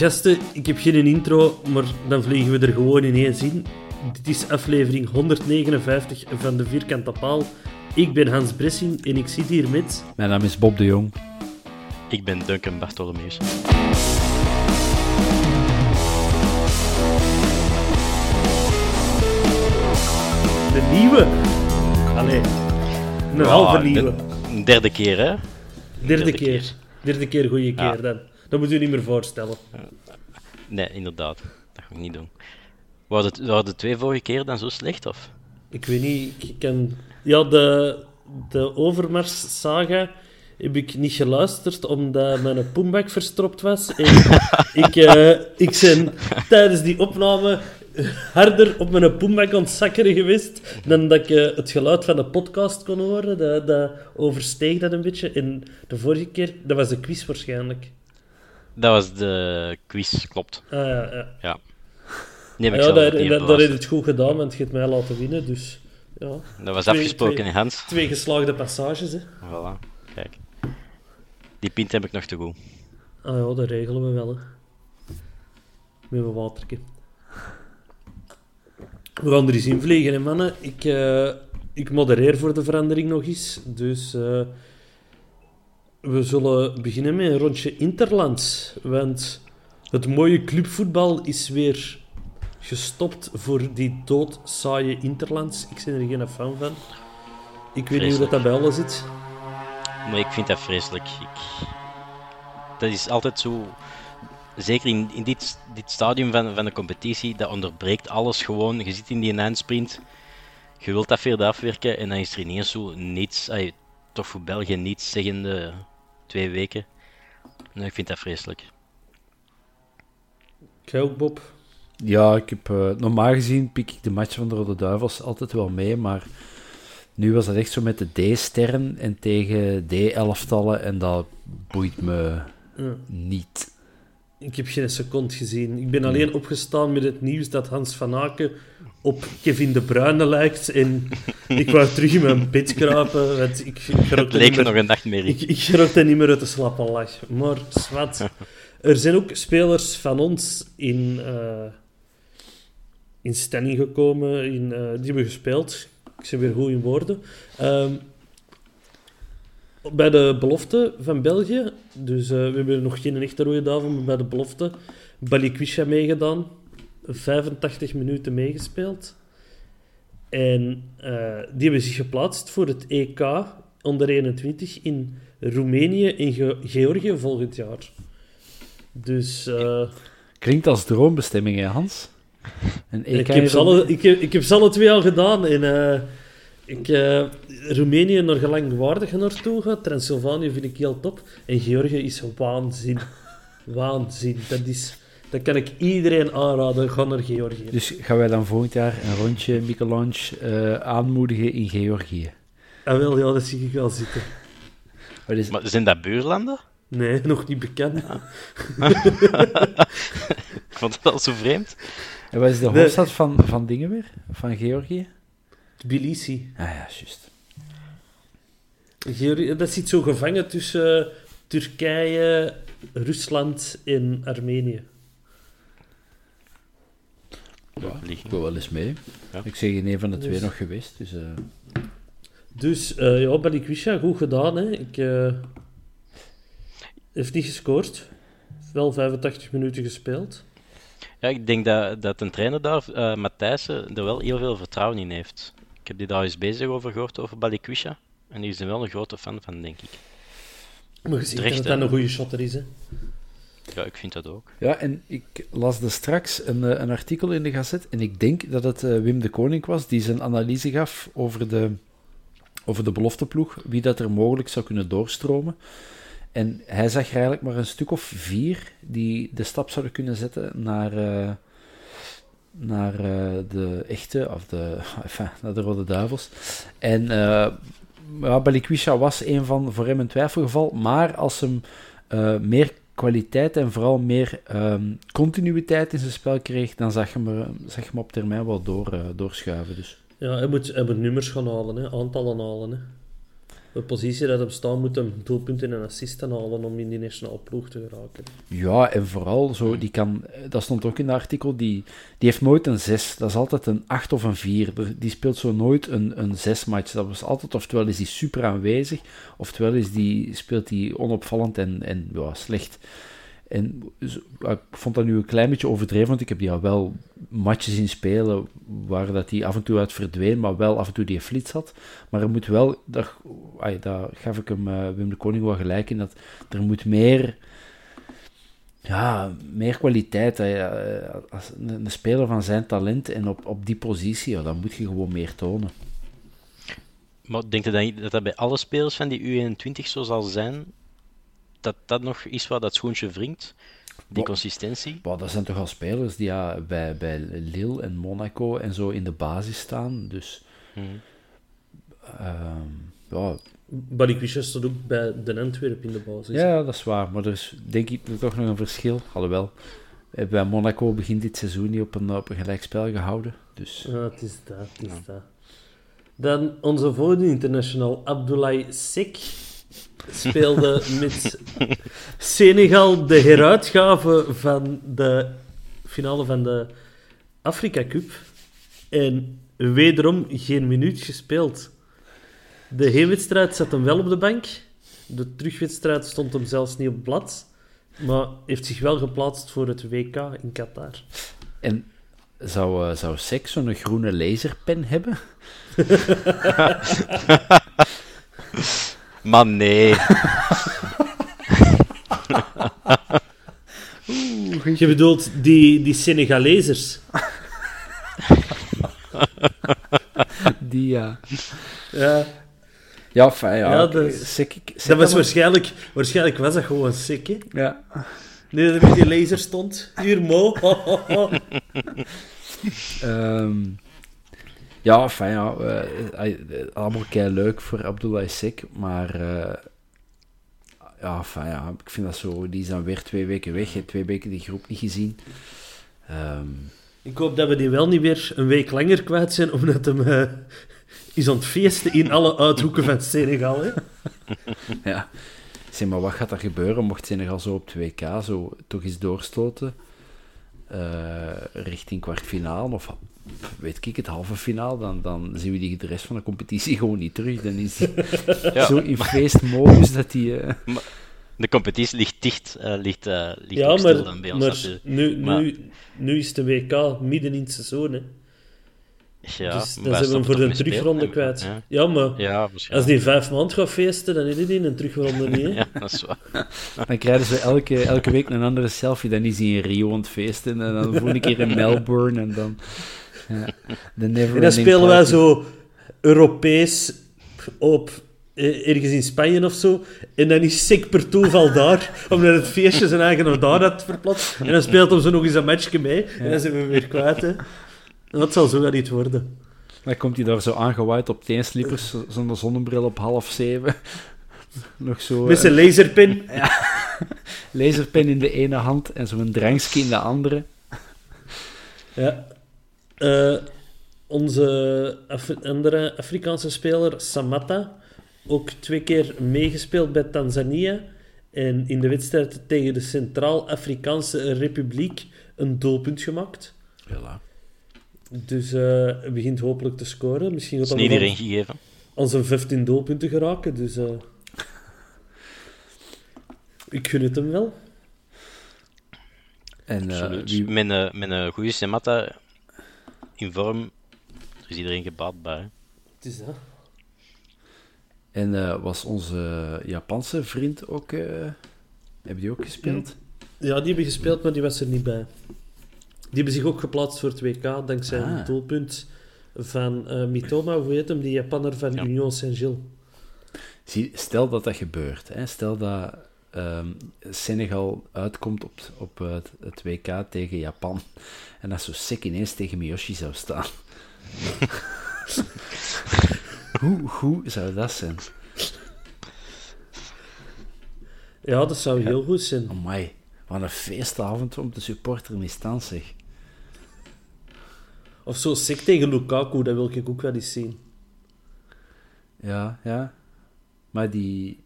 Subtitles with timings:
[0.00, 3.66] Gasten, ik heb geen intro, maar dan vliegen we er gewoon ineens in.
[4.12, 7.42] Dit is aflevering 159 van de Vierkante Paal.
[7.94, 10.04] Ik ben Hans Bressing en ik zit hier met...
[10.16, 11.12] Mijn naam is Bob de Jong.
[12.08, 13.38] Ik ben Duncan Bartholomeus.
[20.72, 21.26] De nieuwe.
[22.16, 22.40] Allee,
[23.36, 24.14] een halve nieuwe.
[24.48, 25.24] Een derde keer, hè?
[25.26, 25.36] Derde
[26.06, 26.48] derde keer.
[26.48, 26.72] keer.
[27.00, 27.96] Derde keer goede keer Ja.
[27.96, 28.16] dan.
[28.50, 29.56] Dat moet u niet meer voorstellen.
[30.68, 31.38] Nee, inderdaad.
[31.72, 32.28] Dat ga ik niet doen.
[33.06, 35.30] Waren het, waren de twee vorige keer dan zo slecht, of?
[35.68, 36.90] Ik weet niet, ik kan...
[37.22, 37.96] Ja, de,
[38.50, 40.10] de Overmars-saga
[40.58, 43.94] heb ik niet geluisterd, omdat mijn poembak verstropt was.
[43.94, 44.14] En
[44.84, 46.12] ik, eh, ik ben
[46.48, 47.58] tijdens die opname
[48.32, 52.16] harder op mijn poembak aan het zakkeren geweest dan dat ik eh, het geluid van
[52.16, 53.38] de podcast kon horen.
[53.38, 55.32] Dat, dat oversteeg dat een beetje.
[55.32, 57.90] En de vorige keer, dat was de quiz waarschijnlijk.
[58.74, 60.62] Dat was de quiz, klopt.
[60.70, 61.58] Ah, ja, ja.
[62.58, 65.46] Ik ja dat, dat, dat heeft het goed gedaan, want je hebt mij laten winnen.
[65.46, 65.80] Dus
[66.18, 66.28] ja,
[66.64, 67.84] Dat was Twee- afgesproken, twee- hè, Hans?
[67.88, 69.12] twee geslaagde passages.
[69.12, 69.18] Hè.
[69.18, 69.78] Voilà,
[70.14, 70.36] kijk.
[71.58, 72.56] Die pint heb ik nog te goed.
[73.22, 74.28] Ah ja, dat regelen we wel.
[74.28, 74.42] Hè.
[76.08, 76.78] Met een watertje.
[79.22, 80.54] We gaan er eens in vliegen, hè, mannen.
[80.60, 81.30] Ik, eh,
[81.72, 83.60] ik modereer voor de verandering nog eens.
[83.64, 84.40] Dus eh,
[86.00, 88.74] we zullen beginnen met een rondje Interlands.
[88.82, 89.40] Want
[89.90, 91.98] het mooie clubvoetbal is weer
[92.58, 95.66] gestopt voor die doodsaaie Interlands.
[95.70, 96.72] Ik ben er geen fan van.
[97.74, 99.04] Ik weet niet hoe dat, dat bij alles zit.
[100.10, 101.04] Maar ik vind dat vreselijk.
[101.04, 101.66] Ik...
[102.78, 103.66] Dat is altijd zo...
[104.56, 108.84] Zeker in, in dit, dit stadium van, van de competitie, dat onderbreekt alles gewoon.
[108.84, 110.00] Je zit in die eindsprint,
[110.78, 113.72] je wilt dat verder afwerken en dan is er ineens zo niets, ay,
[114.12, 115.72] toch voor België niets zeggende
[116.30, 116.86] twee weken.
[117.74, 118.64] Nou, ik vind dat vreselijk.
[120.84, 121.52] Jij ook, Bob?
[121.96, 125.52] Ja, ik heb, eh, normaal gezien pik ik de match van de Rode Duivels altijd
[125.52, 126.26] wel mee, maar
[127.14, 131.26] nu was dat echt zo met de D-sterren en tegen D-elftallen en dat
[131.68, 132.40] boeit me
[132.76, 132.96] Ja.
[133.06, 133.72] niet.
[134.38, 135.78] Ik heb geen seconde gezien.
[135.78, 138.50] Ik ben alleen opgestaan met het nieuws dat Hans van Aken
[139.00, 140.68] op Kevin De Bruyne lijkt.
[140.68, 141.08] En
[141.48, 143.38] ik wou terug in mijn bed kruipen.
[143.38, 145.34] Want ik, ik Het leek me meer, nog een nachtmerrie.
[145.34, 147.20] ik, ik gerokte niet meer uit de slappe lach.
[147.28, 148.20] Maar zwart.
[148.80, 151.64] Er zijn ook spelers van ons in, eh,
[153.22, 154.44] in stelling gekomen.
[154.44, 155.88] In, eh, die hebben gespeeld.
[156.18, 157.22] Ik zeg weer goed in woorden.
[157.56, 157.92] Ehm,
[159.92, 164.04] bij de belofte van België, dus eh, we hebben nog geen echte rode duivel, maar
[164.04, 164.70] bij de belofte,
[165.18, 166.46] Balikwisha meegedaan,
[167.14, 169.16] 85 minuten meegespeeld.
[170.28, 173.20] En eh, die hebben zich geplaatst voor het EK
[173.82, 177.90] onder 21 in Roemenië en Ge- Georgië volgend jaar.
[178.92, 179.82] Dus eh,
[180.38, 182.08] Klinkt als droombestemming, hè, Hans?
[182.88, 185.46] En ik, heb ze alle, ik, heb, ik heb ze alle twee al gedaan.
[185.46, 186.00] En, eh,
[186.64, 187.26] ik, eh,
[187.68, 189.84] Roemenië nog gelangwaardig naartoe gaat.
[189.84, 191.22] Transylvanië vind ik heel top.
[191.46, 192.98] En Georgië is waanzin.
[193.64, 194.38] Waanzin.
[194.48, 194.96] Dat, is,
[195.30, 196.90] dat kan ik iedereen aanraden.
[196.90, 197.68] Ga naar Georgië.
[197.70, 202.30] Dus gaan wij dan volgend jaar een rondje Michelange eh aanmoedigen in Georgië?
[202.84, 204.20] Ah, wel, ja, dat zie ik wel zitten.
[205.26, 205.50] Wat is...
[205.50, 206.58] Maar zijn dat buurlanden?
[206.88, 207.98] Nee, nog niet bekend.
[210.70, 211.76] Ik vond het al zo vreemd.
[212.30, 212.80] En wat is de Nee.
[212.82, 214.10] hoofdstad van, van dingen weer?
[214.32, 215.08] Van Georgië?
[215.76, 216.52] Tbilisi.
[216.56, 217.30] Ah ja, juist.
[218.98, 221.12] Georgië, dat zit zo gevangen tussen eh,
[221.46, 222.54] Turkije,
[222.92, 224.82] Rusland en Armenië.
[227.80, 228.94] Ja, ik wil wel eens mee.
[229.32, 229.40] Ja.
[229.44, 230.98] Ik zeg in een van de twee Dus- nog geweest.
[230.98, 231.20] Dus, eh,
[232.52, 234.56] Dus eh ja, Balikwisha, goed gedaan.
[234.56, 234.70] Hè.
[234.70, 235.32] Ik eh
[237.12, 238.08] heeft niet gescoord.
[238.72, 240.44] Wel 85 minuten gespeeld.
[241.20, 244.98] Ja, ik denk dat, dat een trainer daar, eh Matthijssen, er wel heel veel vertrouwen
[244.98, 245.54] in heeft.
[245.80, 247.98] Ik heb die daar eens bezig over gehoord, over Balikwisha.
[248.28, 249.88] En die is er wel een grote fan van, denk ik.
[251.02, 251.70] Maar je ziet Terecht, dat hè.
[251.70, 252.54] dat een goede shotter is.
[252.54, 252.62] Hè.
[253.74, 254.50] Ja, ik vind dat ook.
[254.58, 257.88] Ja, en ik las er straks een, eh, een artikel in de Gazet.
[257.88, 261.48] En ik denk dat het eh, Wim de Koning was die zijn analyse gaf over
[261.48, 261.70] de,
[262.64, 263.58] over de belofteploeg.
[263.64, 265.56] Wie dat er mogelijk zou kunnen doorstromen.
[266.32, 270.16] En hij zag er eigenlijk maar een stuk of vier die de stap zouden kunnen
[270.16, 271.30] zetten naar, eh,
[272.50, 272.96] naar
[273.48, 276.30] de echte, of de, enfin, naar de Rode Duivels.
[276.78, 277.04] En
[278.20, 280.70] ja, Balikwisha was een van voor hem een twijfelgeval.
[280.70, 281.62] Maar als hem
[282.48, 284.82] meer kwaliteit en vooral meer ehm,
[285.12, 288.62] continuïteit in zijn spel kreeg, dan zag je er- zag je hem op termijn wel
[288.62, 289.74] door, eh, doorschuiven.
[289.76, 289.98] Dus.
[290.18, 291.90] Ja, hij moet, hij nummers gaan halen, hè.
[291.90, 292.70] aantallen halen.
[292.70, 292.76] Hè.
[293.72, 297.38] De positie dat hem staan moet hem doelpunten en assisten halen om in die nationale
[297.38, 298.24] ploeg te geraken.
[298.46, 301.84] Ja, en vooral zo, die kan, dat stond ook in het artikel, die,
[302.18, 303.16] die heeft nooit een 6.
[303.16, 304.72] Dat is altijd een 8 of een 4.
[304.98, 306.92] Die speelt zo nooit een, een 6 match.
[306.92, 309.00] Dat was altijd, oftewel is die super aanwezig,
[309.36, 312.78] oftewel is die, speelt die onopvallend en, en ja, slecht.
[313.50, 313.82] En
[314.38, 316.94] ik vond dat nu een klein beetje overdreven, want ik heb die al wel
[317.28, 318.48] matches zien spelen
[318.86, 321.52] waar dat die af en toe uit verdween, maar wel af en toe die flits
[321.52, 321.74] had.
[322.08, 323.12] Maar er moet wel, daar,
[323.80, 326.14] daar gaf ik hem eh, Wim de Koning wel gelijk in, dat
[326.48, 327.36] er moet meer
[328.80, 330.36] ja, meer kwaliteit.
[330.36, 334.74] Ja, eh, Als een, speler van zijn talent en op, op die positie, dan moet
[334.74, 335.70] je gewoon meer tonen.
[337.26, 340.64] Maar denk je dat dat bij alle spelers van die U21 zo zal zijn?
[341.60, 343.54] Dat dat nog is waar dat schoentje wringt?
[343.96, 345.00] Die Wat- consistentie?
[345.02, 348.88] Maar dat zijn toch al spelers die ja, bij, bij Lille en Monaco en zo
[348.88, 350.08] in de basis staan.
[350.08, 350.86] Dus Mhm.
[352.18, 352.68] ehm,
[353.08, 353.36] ja,
[353.72, 356.34] Balikwisha staat ook bij de Antwerp in de basis.
[356.36, 357.10] ja, dat is waar.
[357.10, 359.00] Maar er is denk ik toch nog een verschil.
[359.12, 359.50] Alhoewel,
[360.10, 363.34] eh, bij Monaco begint dit seizoen niet op een, op een gelijkspel gehouden.
[363.54, 365.22] Dus Ja, het is dat, het is dat.
[366.16, 369.18] Dan onze volgende international, Abdoulaye Sek,
[370.10, 371.38] speelde met
[372.18, 375.26] Senegal de heruitgave van de
[375.86, 376.66] finale van de
[377.42, 378.10] Afrika Cup.
[378.88, 381.70] En wederom geen minuut gespeeld.
[382.68, 384.46] De heenwedstrijd zat hem wel op de bank.
[385.06, 387.46] De terugwedstrijd stond hem zelfs niet op het blad.
[387.98, 391.02] Maar heeft zich wel geplaatst voor het WK in Qatar.
[391.60, 391.84] En
[392.38, 395.18] zou, eh, zou Sex zo'n groene laserpen hebben?
[399.22, 399.94] Maar nee.
[404.74, 406.98] Je bedoelt die, die Senegalezers.
[410.58, 411.20] Die, ja.
[411.90, 412.26] Ja,
[413.12, 413.72] Ja, fijn, ja.
[413.72, 414.12] Ja, dat
[414.86, 415.72] dat was waarschijnlijk...
[415.92, 417.38] Waarschijnlijk was dat gewoon sick, hè?
[417.50, 417.80] Ja.
[418.50, 419.92] Nee, dat er met die laser stond.
[420.00, 420.52] Hier, Mo.
[423.02, 423.56] Ehm,
[424.82, 425.54] ja, fijn, ja.
[425.56, 429.14] eh, eh, allemaal kei leuk voor Abdullah Sek, maar...
[429.14, 429.54] eh,
[431.00, 431.74] ja, fijn, ja.
[431.84, 432.48] Ik vind dat zo...
[432.48, 433.76] Die is dan weer twee weken weg.
[433.86, 435.18] Twee weken die groep niet gezien.
[436.08, 436.46] Ehm,
[437.02, 440.02] Ik hoop dat we die wel niet weer een week langer kwijt zijn, omdat hem
[440.02, 440.22] eh,
[441.14, 443.70] is aan het feesten in alle uithoeken van Senegal, hè?
[444.90, 445.08] ja.
[445.70, 449.74] Zeg maar, wat gaat er gebeuren mocht Senegal zo op 2K zo toch eens doorstoten?
[450.68, 452.96] eh, richting kwartfinale of
[453.58, 456.76] weet ik het, halve finale, dan, dan zien we die de rest van de competitie
[456.78, 457.42] gewoon niet terug.
[457.42, 457.88] Dan is die
[458.54, 460.36] Ja, zo in feestmodus dat die...
[460.40, 460.54] eh,
[461.36, 464.48] De competitie ligt dicht, eh, ligt, eh ligt Ja, ook stil dan bij ons maar
[464.54, 464.84] natuurlijk.
[464.84, 465.58] nu, Maar- nu,
[465.96, 468.00] nu is de WK midden in het seizoen, hè?
[469.38, 471.40] Ja, dus dan zijn we hem voor de terugronde en- kwijt.
[471.42, 474.74] Ja, Ja, maar ja als die vijf maanden gaat feesten, dan is hij in een
[474.74, 475.48] terugronde niet, hè?
[475.60, 476.46] Ja, dat is waar.
[476.86, 479.10] Dan krijgen ze elke, elke week een andere selfie.
[479.10, 480.60] Dan is hij in Rio aan het feesten.
[480.60, 482.20] En dan de volgende keer in Melbourne.
[482.20, 482.58] En dan...
[483.30, 485.44] En dan spelen wij zo
[486.00, 486.92] Europees
[487.58, 487.90] op
[488.34, 489.84] eh, ergens in Spanje of zo.
[490.14, 494.36] En dan is Sik per toeval daar, omdat het feestje zijn eigen daar had verplaatst.
[494.40, 496.04] En dan speelt hem zo nog eens een matchje mee.
[496.04, 497.32] En dan zijn we weer kwijt, hè.
[498.10, 499.36] Dat zal zo wel niet worden.
[499.84, 501.90] Dan komt hij daar zo aangewaaid op teenslippers.
[501.90, 503.74] zo- Zonder zonnebril op half zeven.
[504.76, 505.24] Nog zo...
[505.24, 506.28] Met eh, zijn laserpin.
[507.50, 510.42] laserpen in de ene hand en zo'n drankje in de andere.
[511.94, 512.26] Ja.
[513.00, 513.36] Eh,
[514.06, 517.76] onze Af- andere Afrikaanse speler, Samatta,
[518.26, 520.80] ook twee keer meegespeeld bij Tanzania.
[521.30, 526.54] En in de wedstrijd tegen de Centraal-Afrikaanse Republiek een doelpunt gemaakt.
[526.88, 527.20] Voilà.
[528.10, 528.60] Dus eh,
[529.00, 530.34] hij begint hopelijk te scoren.
[530.34, 531.54] Misschien gaat is niet iedereen gegeven.
[531.96, 533.54] aan zijn 15 doelpunten geraken.
[533.54, 533.88] Dus eh,
[536.78, 537.54] ik gun het hem wel.
[539.64, 540.30] En eh, Absoluut.
[540.30, 542.16] wie, Met, een, met een goede Sematta
[543.20, 543.70] in vorm,
[544.42, 545.36] er is iedereen gebaat bij.
[545.38, 545.46] hè.
[545.94, 546.34] Het is dat.
[548.10, 550.92] en eh, was onze Japanse vriend ook...
[550.92, 551.00] eh,
[552.02, 552.96] hebben die ook gespeeld?
[553.38, 555.06] Ja, die hebben gespeeld, maar die was er niet bij.
[556.00, 558.10] Die hebben zich ook geplaatst voor het WK, dankzij Ah.
[558.18, 558.86] een doelpunt
[559.36, 561.84] van eh, Mitoma, hoe heet hem, die Japanner van Ja.
[561.84, 562.58] Union Saint-Gilles.
[563.92, 565.08] Stel dat dat gebeurt.
[565.08, 565.26] Hè?
[565.26, 565.94] Stel dat
[566.30, 566.66] ehm,
[567.10, 570.80] Senegal uitkomt op, op het, het WK tegen Japan.
[571.40, 573.40] En dat zo sick ineens tegen Miyoshi zou staan.
[576.60, 577.96] hoe, hoe zou dat zijn?
[581.20, 582.50] Ja, dat zou heel goed zijn.
[582.50, 582.92] Amai,
[583.26, 585.94] wat een feestavond om te supporteren is dan zeg.
[588.04, 590.58] Of zo sick tegen Lukaku, dat wil ik ook wel eens zien.
[592.20, 592.94] Ja, ja.
[593.70, 594.40] Maar die...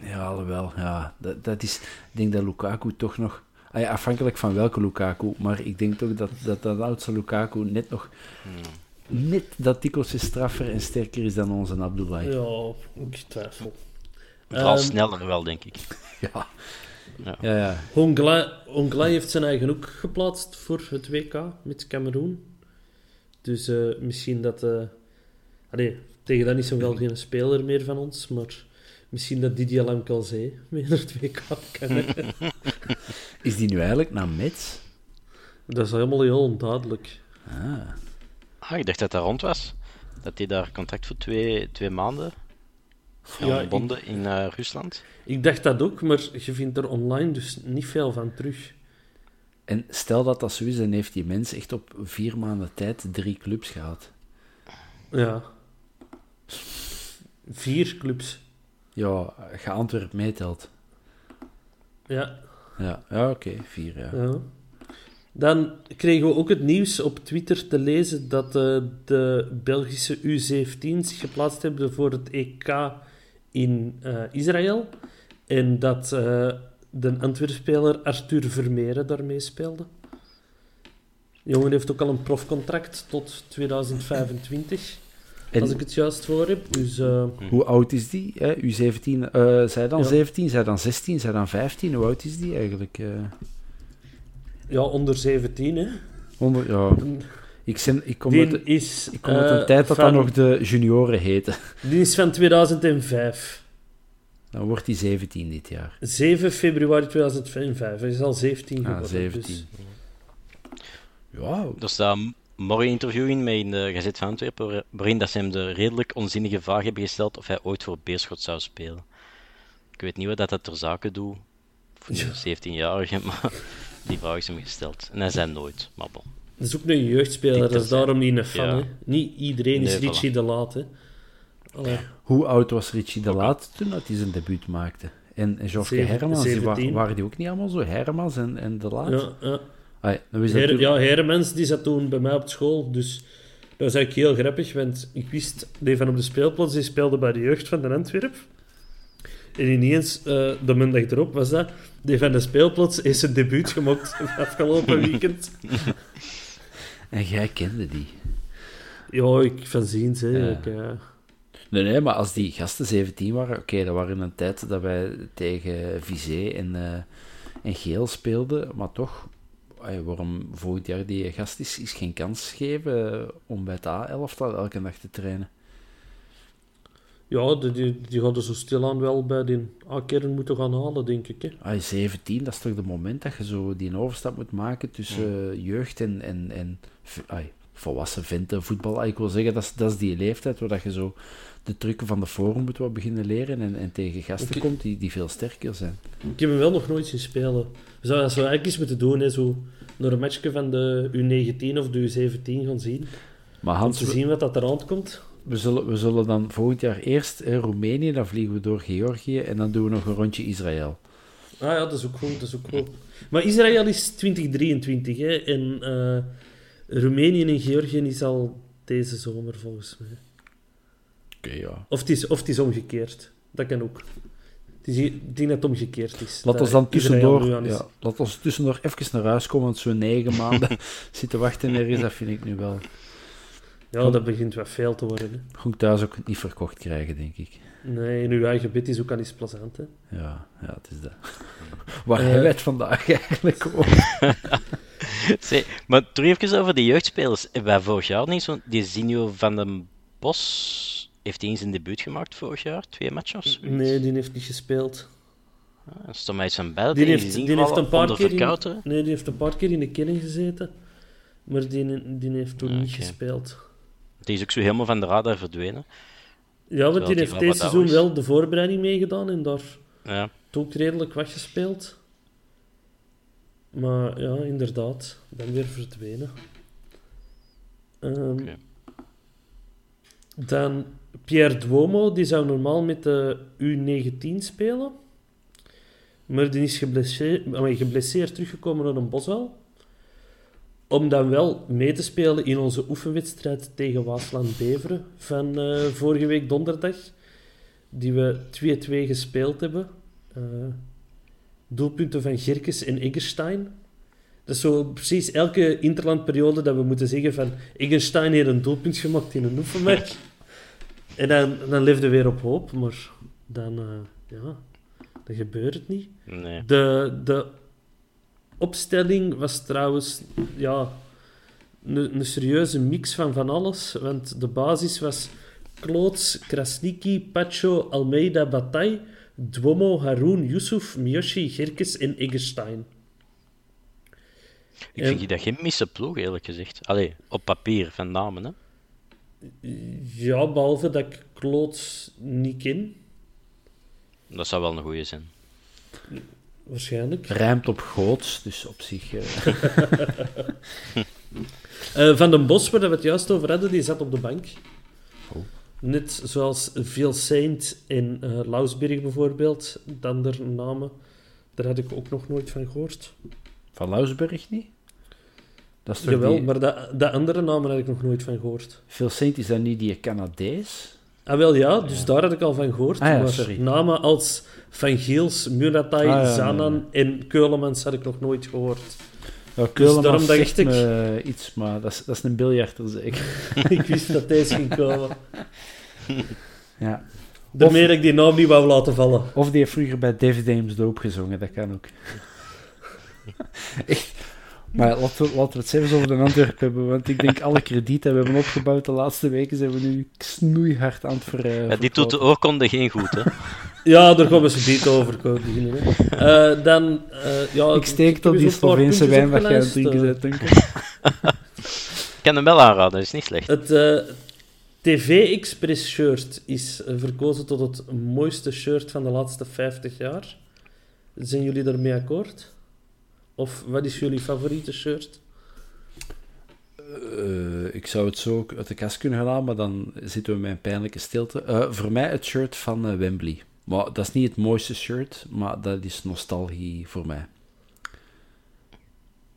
[0.00, 1.14] Ja, alhoewel, ja.
[1.18, 1.76] Dat, dat is...
[1.76, 3.42] Ik denk dat Lukaku toch nog...
[3.72, 5.32] Ah ja, afhankelijk van welke Lukaku.
[5.36, 8.08] Maar ik denk toch dat dat, dat oudste Lukaku net nog...
[9.06, 12.30] Net dat tikkeltje straffer en sterker is dan onze Abdoulaye.
[12.32, 12.72] Ja,
[13.04, 13.72] ik twijfel.
[14.48, 15.76] Vooral Ehm, sneller wel, denk ik.
[16.20, 16.46] Ja.
[17.24, 17.36] Ja.
[17.40, 17.76] Ja, ja.
[17.92, 22.44] Hongla, Hongla heeft zijn eigen ook geplaatst voor het WK met Cameroen.
[23.40, 24.62] Dus eh, misschien dat...
[24.62, 24.82] eh
[25.70, 28.64] allee, tegen dat is wel geen speler meer van ons, maar
[29.08, 31.90] misschien dat Didier Lamkelzee mee naar het WK kan.
[33.42, 34.78] Is die nu eigenlijk naar Metz?
[35.66, 37.20] dat is helemaal heel onduidelijk.
[37.48, 37.78] Ah.
[38.58, 39.74] Ah, ik dacht dat dat rond was.
[40.22, 42.32] Dat hij daar contact voor twee, twee maanden
[43.38, 43.60] Ja,
[44.04, 45.04] in eh, Rusland.
[45.24, 48.72] Ik dacht dat ook, maar je vindt er online dus niet veel van terug.
[49.64, 53.06] En stel dat dat zo is, dan heeft die mens echt op vier maanden tijd
[53.12, 54.10] drie clubs gehad.
[55.10, 55.42] Ja.
[57.50, 58.40] Vier clubs.
[58.98, 60.70] Ja, ga Antwerp meetelt.
[62.06, 62.38] Ja.
[62.78, 64.10] Ja, ja oké, vier, ja.
[64.12, 64.34] ja.
[65.32, 70.98] Dan kregen we ook het nieuws op Twitter te lezen dat eh, de Belgische U17
[70.98, 72.92] zich geplaatst hebben voor het EK
[73.50, 74.88] in eh, Israël.
[75.46, 76.50] En dat eh,
[76.90, 79.84] de Antwerp-speler Arthur Vermeeren daarmee speelde.
[81.42, 84.98] De jongen heeft ook al een profcontract tot 2025,
[85.50, 86.72] En als ik het juist voor heb.
[86.72, 88.32] Dus eh, hoe oud is die?
[88.38, 88.54] Hè?
[88.54, 90.04] U17, eh zij dan Ja.
[90.08, 91.94] 17, zij dan 16, zij dan 15?
[91.94, 92.98] Hoe oud is die eigenlijk?
[92.98, 93.06] eh?
[94.68, 95.86] ja, onder 17, hè.
[96.38, 96.96] Onder, ja.
[97.64, 100.22] Ik, zin, ik kom uit, Die is, ik kom uit een tijd dat van, dat
[100.24, 101.54] nog de junioren heette.
[101.82, 103.62] Die is van 2005.
[104.50, 105.96] Dan wordt hij 17 dit jaar.
[106.00, 108.00] 7 februari 2005.
[108.00, 109.08] Hij is al 17 Ah, geworden.
[109.08, 109.42] 17.
[109.42, 109.66] Dus.
[111.30, 115.30] Ja, staat een morgen interview in met in de Gazet van Antwerpen, waar- waarin dat
[115.30, 119.04] ze hem de redelijk onzinnige vraag hebben gesteld of hij ooit voor Beerschot zou spelen.
[119.92, 121.36] Ik weet niet wat dat, dat ter zake doet
[121.98, 123.52] voor een 17-jarige, maar
[124.02, 125.10] die vraag is hem gesteld.
[125.12, 126.22] En hij zei nooit, maar bon.
[126.56, 128.76] Dat is ook een jeugdspeler, dat is daarom niet een fan.
[128.76, 128.82] Ja.
[129.04, 130.74] Niet iedereen is Nee, Richie de Laat.
[130.74, 130.84] Hè.
[131.74, 131.98] Allee.
[132.22, 135.10] hoe oud was Richie de Laat toen dat hij zijn debuut maakte?
[135.34, 136.92] En, en Geoffrey Zeven- Hermans, die wa- 17.
[136.94, 137.78] waren die ook niet allemaal zo?
[137.84, 139.10] Hermans en, en de Laat?
[139.10, 139.60] Ja, ja.
[140.00, 140.20] Ai,
[140.78, 143.24] ja, Heremans die zat toen bij mij op school, dus
[143.58, 147.18] dat was eigenlijk heel grappig, want ik wist, die van op de speelplaats, die speelde
[147.18, 148.34] bij de jeugd van de Antwerp.
[149.56, 151.70] En ineens, eh, de maandag erop was dat,
[152.02, 155.50] die van de speelplaats is zijn debuut gemaakt afgelopen weekend.
[157.08, 158.06] En jij kende die.
[159.10, 160.28] Ja, ik van ziens, hè.
[160.28, 160.48] Ja.
[160.48, 160.90] Ik, eh,
[161.70, 165.16] Nee, nee, maar als die gasten 17 waren, oké, dat waren een tijd dat wij
[165.34, 166.92] tegen Vizé en, eh,
[167.62, 169.28] en Geel speelden, maar toch,
[169.80, 173.86] ay, waarom volgend jaar die gast is, is geen kans geven eh, om bij het
[173.86, 175.48] A-elftal elke dag te trainen.
[177.28, 181.28] ja, die, die, die hadden zo stilaan wel bij die A-kern moeten gaan halen, denk
[181.28, 181.42] ik.
[181.42, 181.50] Hè.
[181.62, 185.62] Ay, 17, dat is toch het moment dat je zo die overstap moet maken tussen
[185.62, 186.80] jeugd en, en, en
[187.26, 189.00] ay, volwassen venten, voetbal.
[189.00, 191.14] Ay, ik wil zeggen, dat is, dat is die leeftijd waar dat je zo
[191.62, 194.98] de trucken van de forum moet wat beginnen leren en, en tegen gasten komt die,
[194.98, 195.98] die veel sterker zijn.
[196.18, 197.66] Ik heb hem wel nog nooit zien spelen.
[198.00, 199.56] We zouden dat zo eigenlijk eens moeten doen, hè, zo
[199.96, 203.06] naar een matchje van de U19 of de U17 gaan zien.
[203.60, 205.22] Maar Om Hans, te zien wat dat eraan komt.
[205.42, 209.38] We zullen, we zullen dan volgend jaar eerst eh, Roemenië, dan vliegen we door Georgië
[209.38, 210.98] en dan doen we nog een rondje Israël.
[211.58, 212.40] Ah ja, dat is ook goed.
[212.40, 212.88] Dat is ook goed.
[213.30, 216.24] Maar Israël is 2023 hè, en eh,
[216.88, 220.18] Roemenië en Georgië is al deze zomer volgens mij.
[221.36, 221.86] Oké, ja.
[221.88, 223.30] Of het, is, of het is omgekeerd.
[223.50, 224.02] Dat kan ook.
[224.78, 226.42] Het is, ik denk dat het omgekeerd is.
[226.44, 227.72] Laat ons dan tussendoor, is.
[227.72, 230.76] ja, laat ons tussendoor even naar huis komen, want zo'n negen maanden
[231.10, 232.78] zitten wachten ergens, dat vind ik nu wel.
[233.90, 235.30] Ja, dat begint wel veel te worden.
[235.62, 235.68] Hè.
[235.68, 237.50] Ik thuis ook niet verkocht krijgen, denk ik.
[237.82, 239.76] Nee, in uw eigen bed is ook al eens plezant.
[239.76, 239.84] Hè.
[240.16, 241.12] Ja, ja het is dat.
[242.06, 242.26] Waar Eh.
[242.26, 244.36] hebben het vandaag eigenlijk over?
[245.40, 247.46] Zee, maar terug even over de jeugdspelers.
[247.62, 248.62] Wij vorig jaar niet zo'n...
[248.64, 249.88] Die Zinio van den
[250.18, 252.84] Bos heeft hij eens een debuut gemaakt vorig jaar?
[252.88, 253.58] Twee zoiets?
[253.62, 255.08] Nee, die heeft niet gespeeld.
[255.88, 256.84] Ah, Er stond mij iets van bij.
[256.84, 258.32] dat Die heeft, is die heeft ingevallen een paar keer
[258.66, 260.70] in, nee, die heeft een paar keer in de kenning gezeten.
[261.44, 263.56] Maar die, die heeft toen Ah, niet gespeeld.
[264.20, 265.84] Die is ook zo helemaal van de radar verdwenen.
[266.68, 267.90] Ja, want die die heeft deze seizoen is.
[267.90, 269.60] wel de voorbereiding meegedaan en daar
[270.04, 270.30] Ja.
[270.52, 271.97] ook redelijk wat gespeeld.
[273.80, 276.30] Maar ja, inderdaad, dan weer verdwenen.
[277.98, 278.46] Ehm.
[280.34, 280.84] Dan
[281.24, 284.92] Pierre Duomo, die zou normaal met de U19 spelen.
[286.26, 289.56] Maar die is geblesseerd, geblesseerd teruggekomen naar een Boswel.
[290.86, 296.48] Om dan wel mee te spelen in onze oefenwedstrijd tegen Waasland-Beveren van eh, vorige week
[296.48, 296.96] donderdag.
[297.88, 299.88] Die we 2-2 gespeeld hebben.
[300.32, 300.42] Eh,
[301.68, 303.68] doelpunten van Gerkes en Eggerstein.
[304.44, 308.96] Dat is zo precies elke interlandperiode dat we moeten zeggen van Eggerstein heeft een doelpunt
[308.96, 310.16] gemaakt in een oefenmatch.
[311.16, 313.10] En dan, dan leefde we weer op hoop, maar
[313.46, 314.56] dan, eh, ja,
[315.24, 316.08] dan gebeurt het niet.
[316.24, 316.64] Nee.
[316.64, 317.46] De, de
[318.58, 320.22] opstelling was trouwens
[320.56, 320.88] ja,
[321.84, 323.92] een, een serieuze mix van van alles.
[324.00, 325.28] Want de basis was
[325.80, 329.00] Kloots, Krasniki, Pacho, Almeida, Bataille,
[329.40, 332.86] Duomo, Haroun, Yusuf, Miyoshi, Gerkes en Eggerstein.
[334.92, 336.86] Ik vind dat geen misse ploeg, eerlijk gezegd.
[336.86, 338.50] Allee, op papier, van namen, hè.
[340.14, 342.94] Ja, behalve dat ik Kloots niet ken,
[344.26, 345.28] Dat zou wel een goeie zijn.
[346.62, 347.26] waarschijnlijk.
[347.26, 349.14] Rijmt op goots, dus op zich...
[349.14, 349.54] eh,
[351.94, 354.46] Eh, van den Bos, waar we het juist over hadden, die zat op de bank.
[355.32, 355.44] Oh.
[355.80, 360.90] Net zoals Veel Saint en eh Lausberg bijvoorbeeld, de andere namen.
[361.54, 363.12] Daar had ik ook nog nooit van gehoord.
[363.72, 364.66] van Lausberg niet?
[365.82, 366.42] Dat is Jawel, die...
[366.42, 368.82] maar de, de andere namen had ik nog nooit van gehoord.
[368.86, 370.96] Phil Saint, is dat niet die Canadees?
[371.24, 373.00] Ah, wel ja, dus daar had ik al van gehoord.
[373.00, 373.58] Ah ja, maar sorry.
[373.58, 378.96] namen als Van Giels, Muratai, Ah, ja, Zanan en Keulemans had ik nog nooit gehoord.
[379.58, 383.24] Ja, daarom dacht zegt ik- me iets, maar dat is, dat is een biljarter zeker.
[383.78, 385.16] ik wist dat deze ging komen.
[386.78, 387.02] Ja.
[387.50, 389.22] Daarmee dat ik die naam niet wou laten vallen.
[389.34, 391.86] Of die heeft vroeger bij Dave Dames Dope gezongen, dat kan ook.
[393.86, 394.12] Echt.
[394.72, 397.60] Maar laten we, laten we het zelfs over de Antwerpen hebben, want ik denk alle
[397.60, 401.44] krediet dat we hebben opgebouwd de laatste weken zijn we nu snoeihard aan het ver,
[401.46, 403.22] eh, Ja, die doet de oorkonde geen goed, hè.
[403.88, 405.74] Ja, daar gaan we zo niet over beginnen.
[405.78, 405.90] Hè.
[406.16, 409.72] Eh, dan, eh, ja, Ik steek tot die Sloveense puntjes wijn wat jij aan het
[409.72, 410.00] drinken eh.
[410.00, 410.48] bent, Duncan.
[412.18, 413.46] Ik kan hem wel aanraden, dat is niet slecht.
[413.46, 413.98] Het eh,
[414.80, 420.36] TV Express shirt is verkozen tot het mooiste shirt van de laatste 50 jaar.
[421.14, 422.52] Zijn jullie daarmee akkoord?
[423.34, 425.20] Of wat is jullie favoriete shirt?
[427.16, 430.38] Eh, ik zou het zo ook uit de kast kunnen halen, maar dan zitten we
[430.38, 431.42] met een pijnlijke stilte.
[431.42, 433.42] Eh, voor mij het shirt van Wembley.
[433.68, 437.26] Maar dat is niet het mooiste shirt, maar dat is nostalgie voor mij.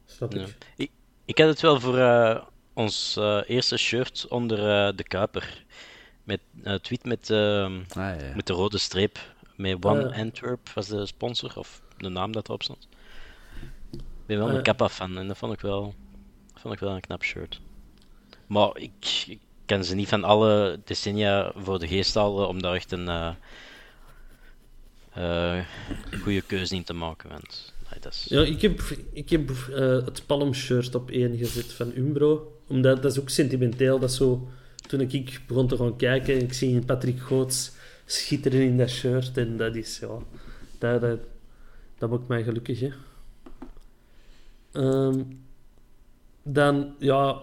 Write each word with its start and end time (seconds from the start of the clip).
Snap 0.06 0.34
Ja. 0.34 0.42
ik. 0.42 0.56
Ik, 0.76 0.92
ik 1.26 1.38
had 1.38 1.48
het 1.48 1.62
wel 1.62 1.80
voor 1.80 1.98
eh, 1.98 2.42
ons 2.74 3.16
eh, 3.18 3.42
eerste 3.48 3.78
shirt 3.78 4.26
onder 4.30 4.58
eh, 4.88 4.96
de 4.98 5.04
Kuiper. 5.04 5.64
Met 6.24 6.40
eh 6.64 6.74
tweet 6.74 7.04
met, 7.06 7.30
ehm, 7.30 7.78
Ah, 7.80 7.96
ja, 7.96 8.12
ja. 8.14 8.36
met 8.36 8.48
de 8.48 8.54
rode 8.54 8.78
streep. 8.78 9.20
Met 9.56 9.86
One 9.86 10.10
Ah. 10.14 10.18
Antwerp 10.20 10.70
was 10.70 10.88
de 10.88 11.06
sponsor, 11.06 11.54
of 11.58 11.82
de 11.98 12.10
naam 12.10 12.32
dat 12.32 12.48
erop 12.48 12.64
stond. 12.64 12.88
Ik 13.92 14.00
ben 14.26 14.38
wel 14.38 14.48
Ah, 14.50 14.54
een. 14.54 14.64
Kappa 14.64 14.90
fan 14.90 15.18
en 15.18 15.28
dat 15.28 15.38
vond 15.38 15.54
ik 15.54 15.60
wel, 15.62 15.94
vond 16.56 16.74
ik 16.74 16.80
wel 16.80 16.94
een 16.94 17.02
knap 17.02 17.24
shirt. 17.24 17.62
Maar 18.48 18.78
ik, 18.78 19.24
ik 19.28 19.40
kan 19.66 19.84
ze 19.84 19.96
niet 19.96 20.08
van 20.08 20.24
alle 20.24 20.80
decennia 20.86 21.52
voor 21.56 21.80
de 21.80 21.88
geest 21.88 22.14
halen 22.16 22.48
om 22.48 22.62
daar 22.62 22.74
echt 22.74 22.92
een 22.92 23.36
goede 26.22 26.42
keuze 26.42 26.76
in 26.76 26.84
te 26.84 26.94
maken. 26.94 27.30
Is... 28.10 28.26
Ja, 28.30 28.42
ik 28.42 28.62
heb, 28.62 28.82
ik 29.14 29.30
heb 29.30 29.50
eh, 29.50 30.06
het 30.06 30.24
Palm 30.26 30.54
shirt 30.54 30.96
op 30.96 31.10
één 31.10 31.38
gezet 31.38 31.74
van 31.74 31.92
Umbro. 31.96 32.62
Omdat 32.68 33.02
dat 33.02 33.12
is 33.12 33.20
ook 33.20 33.30
sentimenteel. 33.30 34.00
Dat 34.00 34.12
zo, 34.12 34.48
toen 34.88 35.02
ik 35.02 35.42
begon 35.48 35.68
te 35.68 35.78
gaan 35.78 35.96
kijken, 35.96 36.42
ik 36.42 36.54
zie 36.54 36.82
Patrick 36.82 37.20
Goots 37.20 37.72
schitteren 38.06 38.62
in 38.62 38.78
dat 38.78 38.90
shirt. 38.90 39.38
En 39.38 39.58
dat 39.58 39.76
is, 39.76 40.00
ja, 40.00 40.18
dat, 40.78 41.02
dat, 41.02 41.20
dat 41.98 42.10
maakt 42.10 42.28
mij 42.28 42.44
gelukkig. 42.44 42.80
Hè. 42.80 42.90
Ehm, 44.72 45.24
dan, 46.44 46.94
ja, 47.00 47.42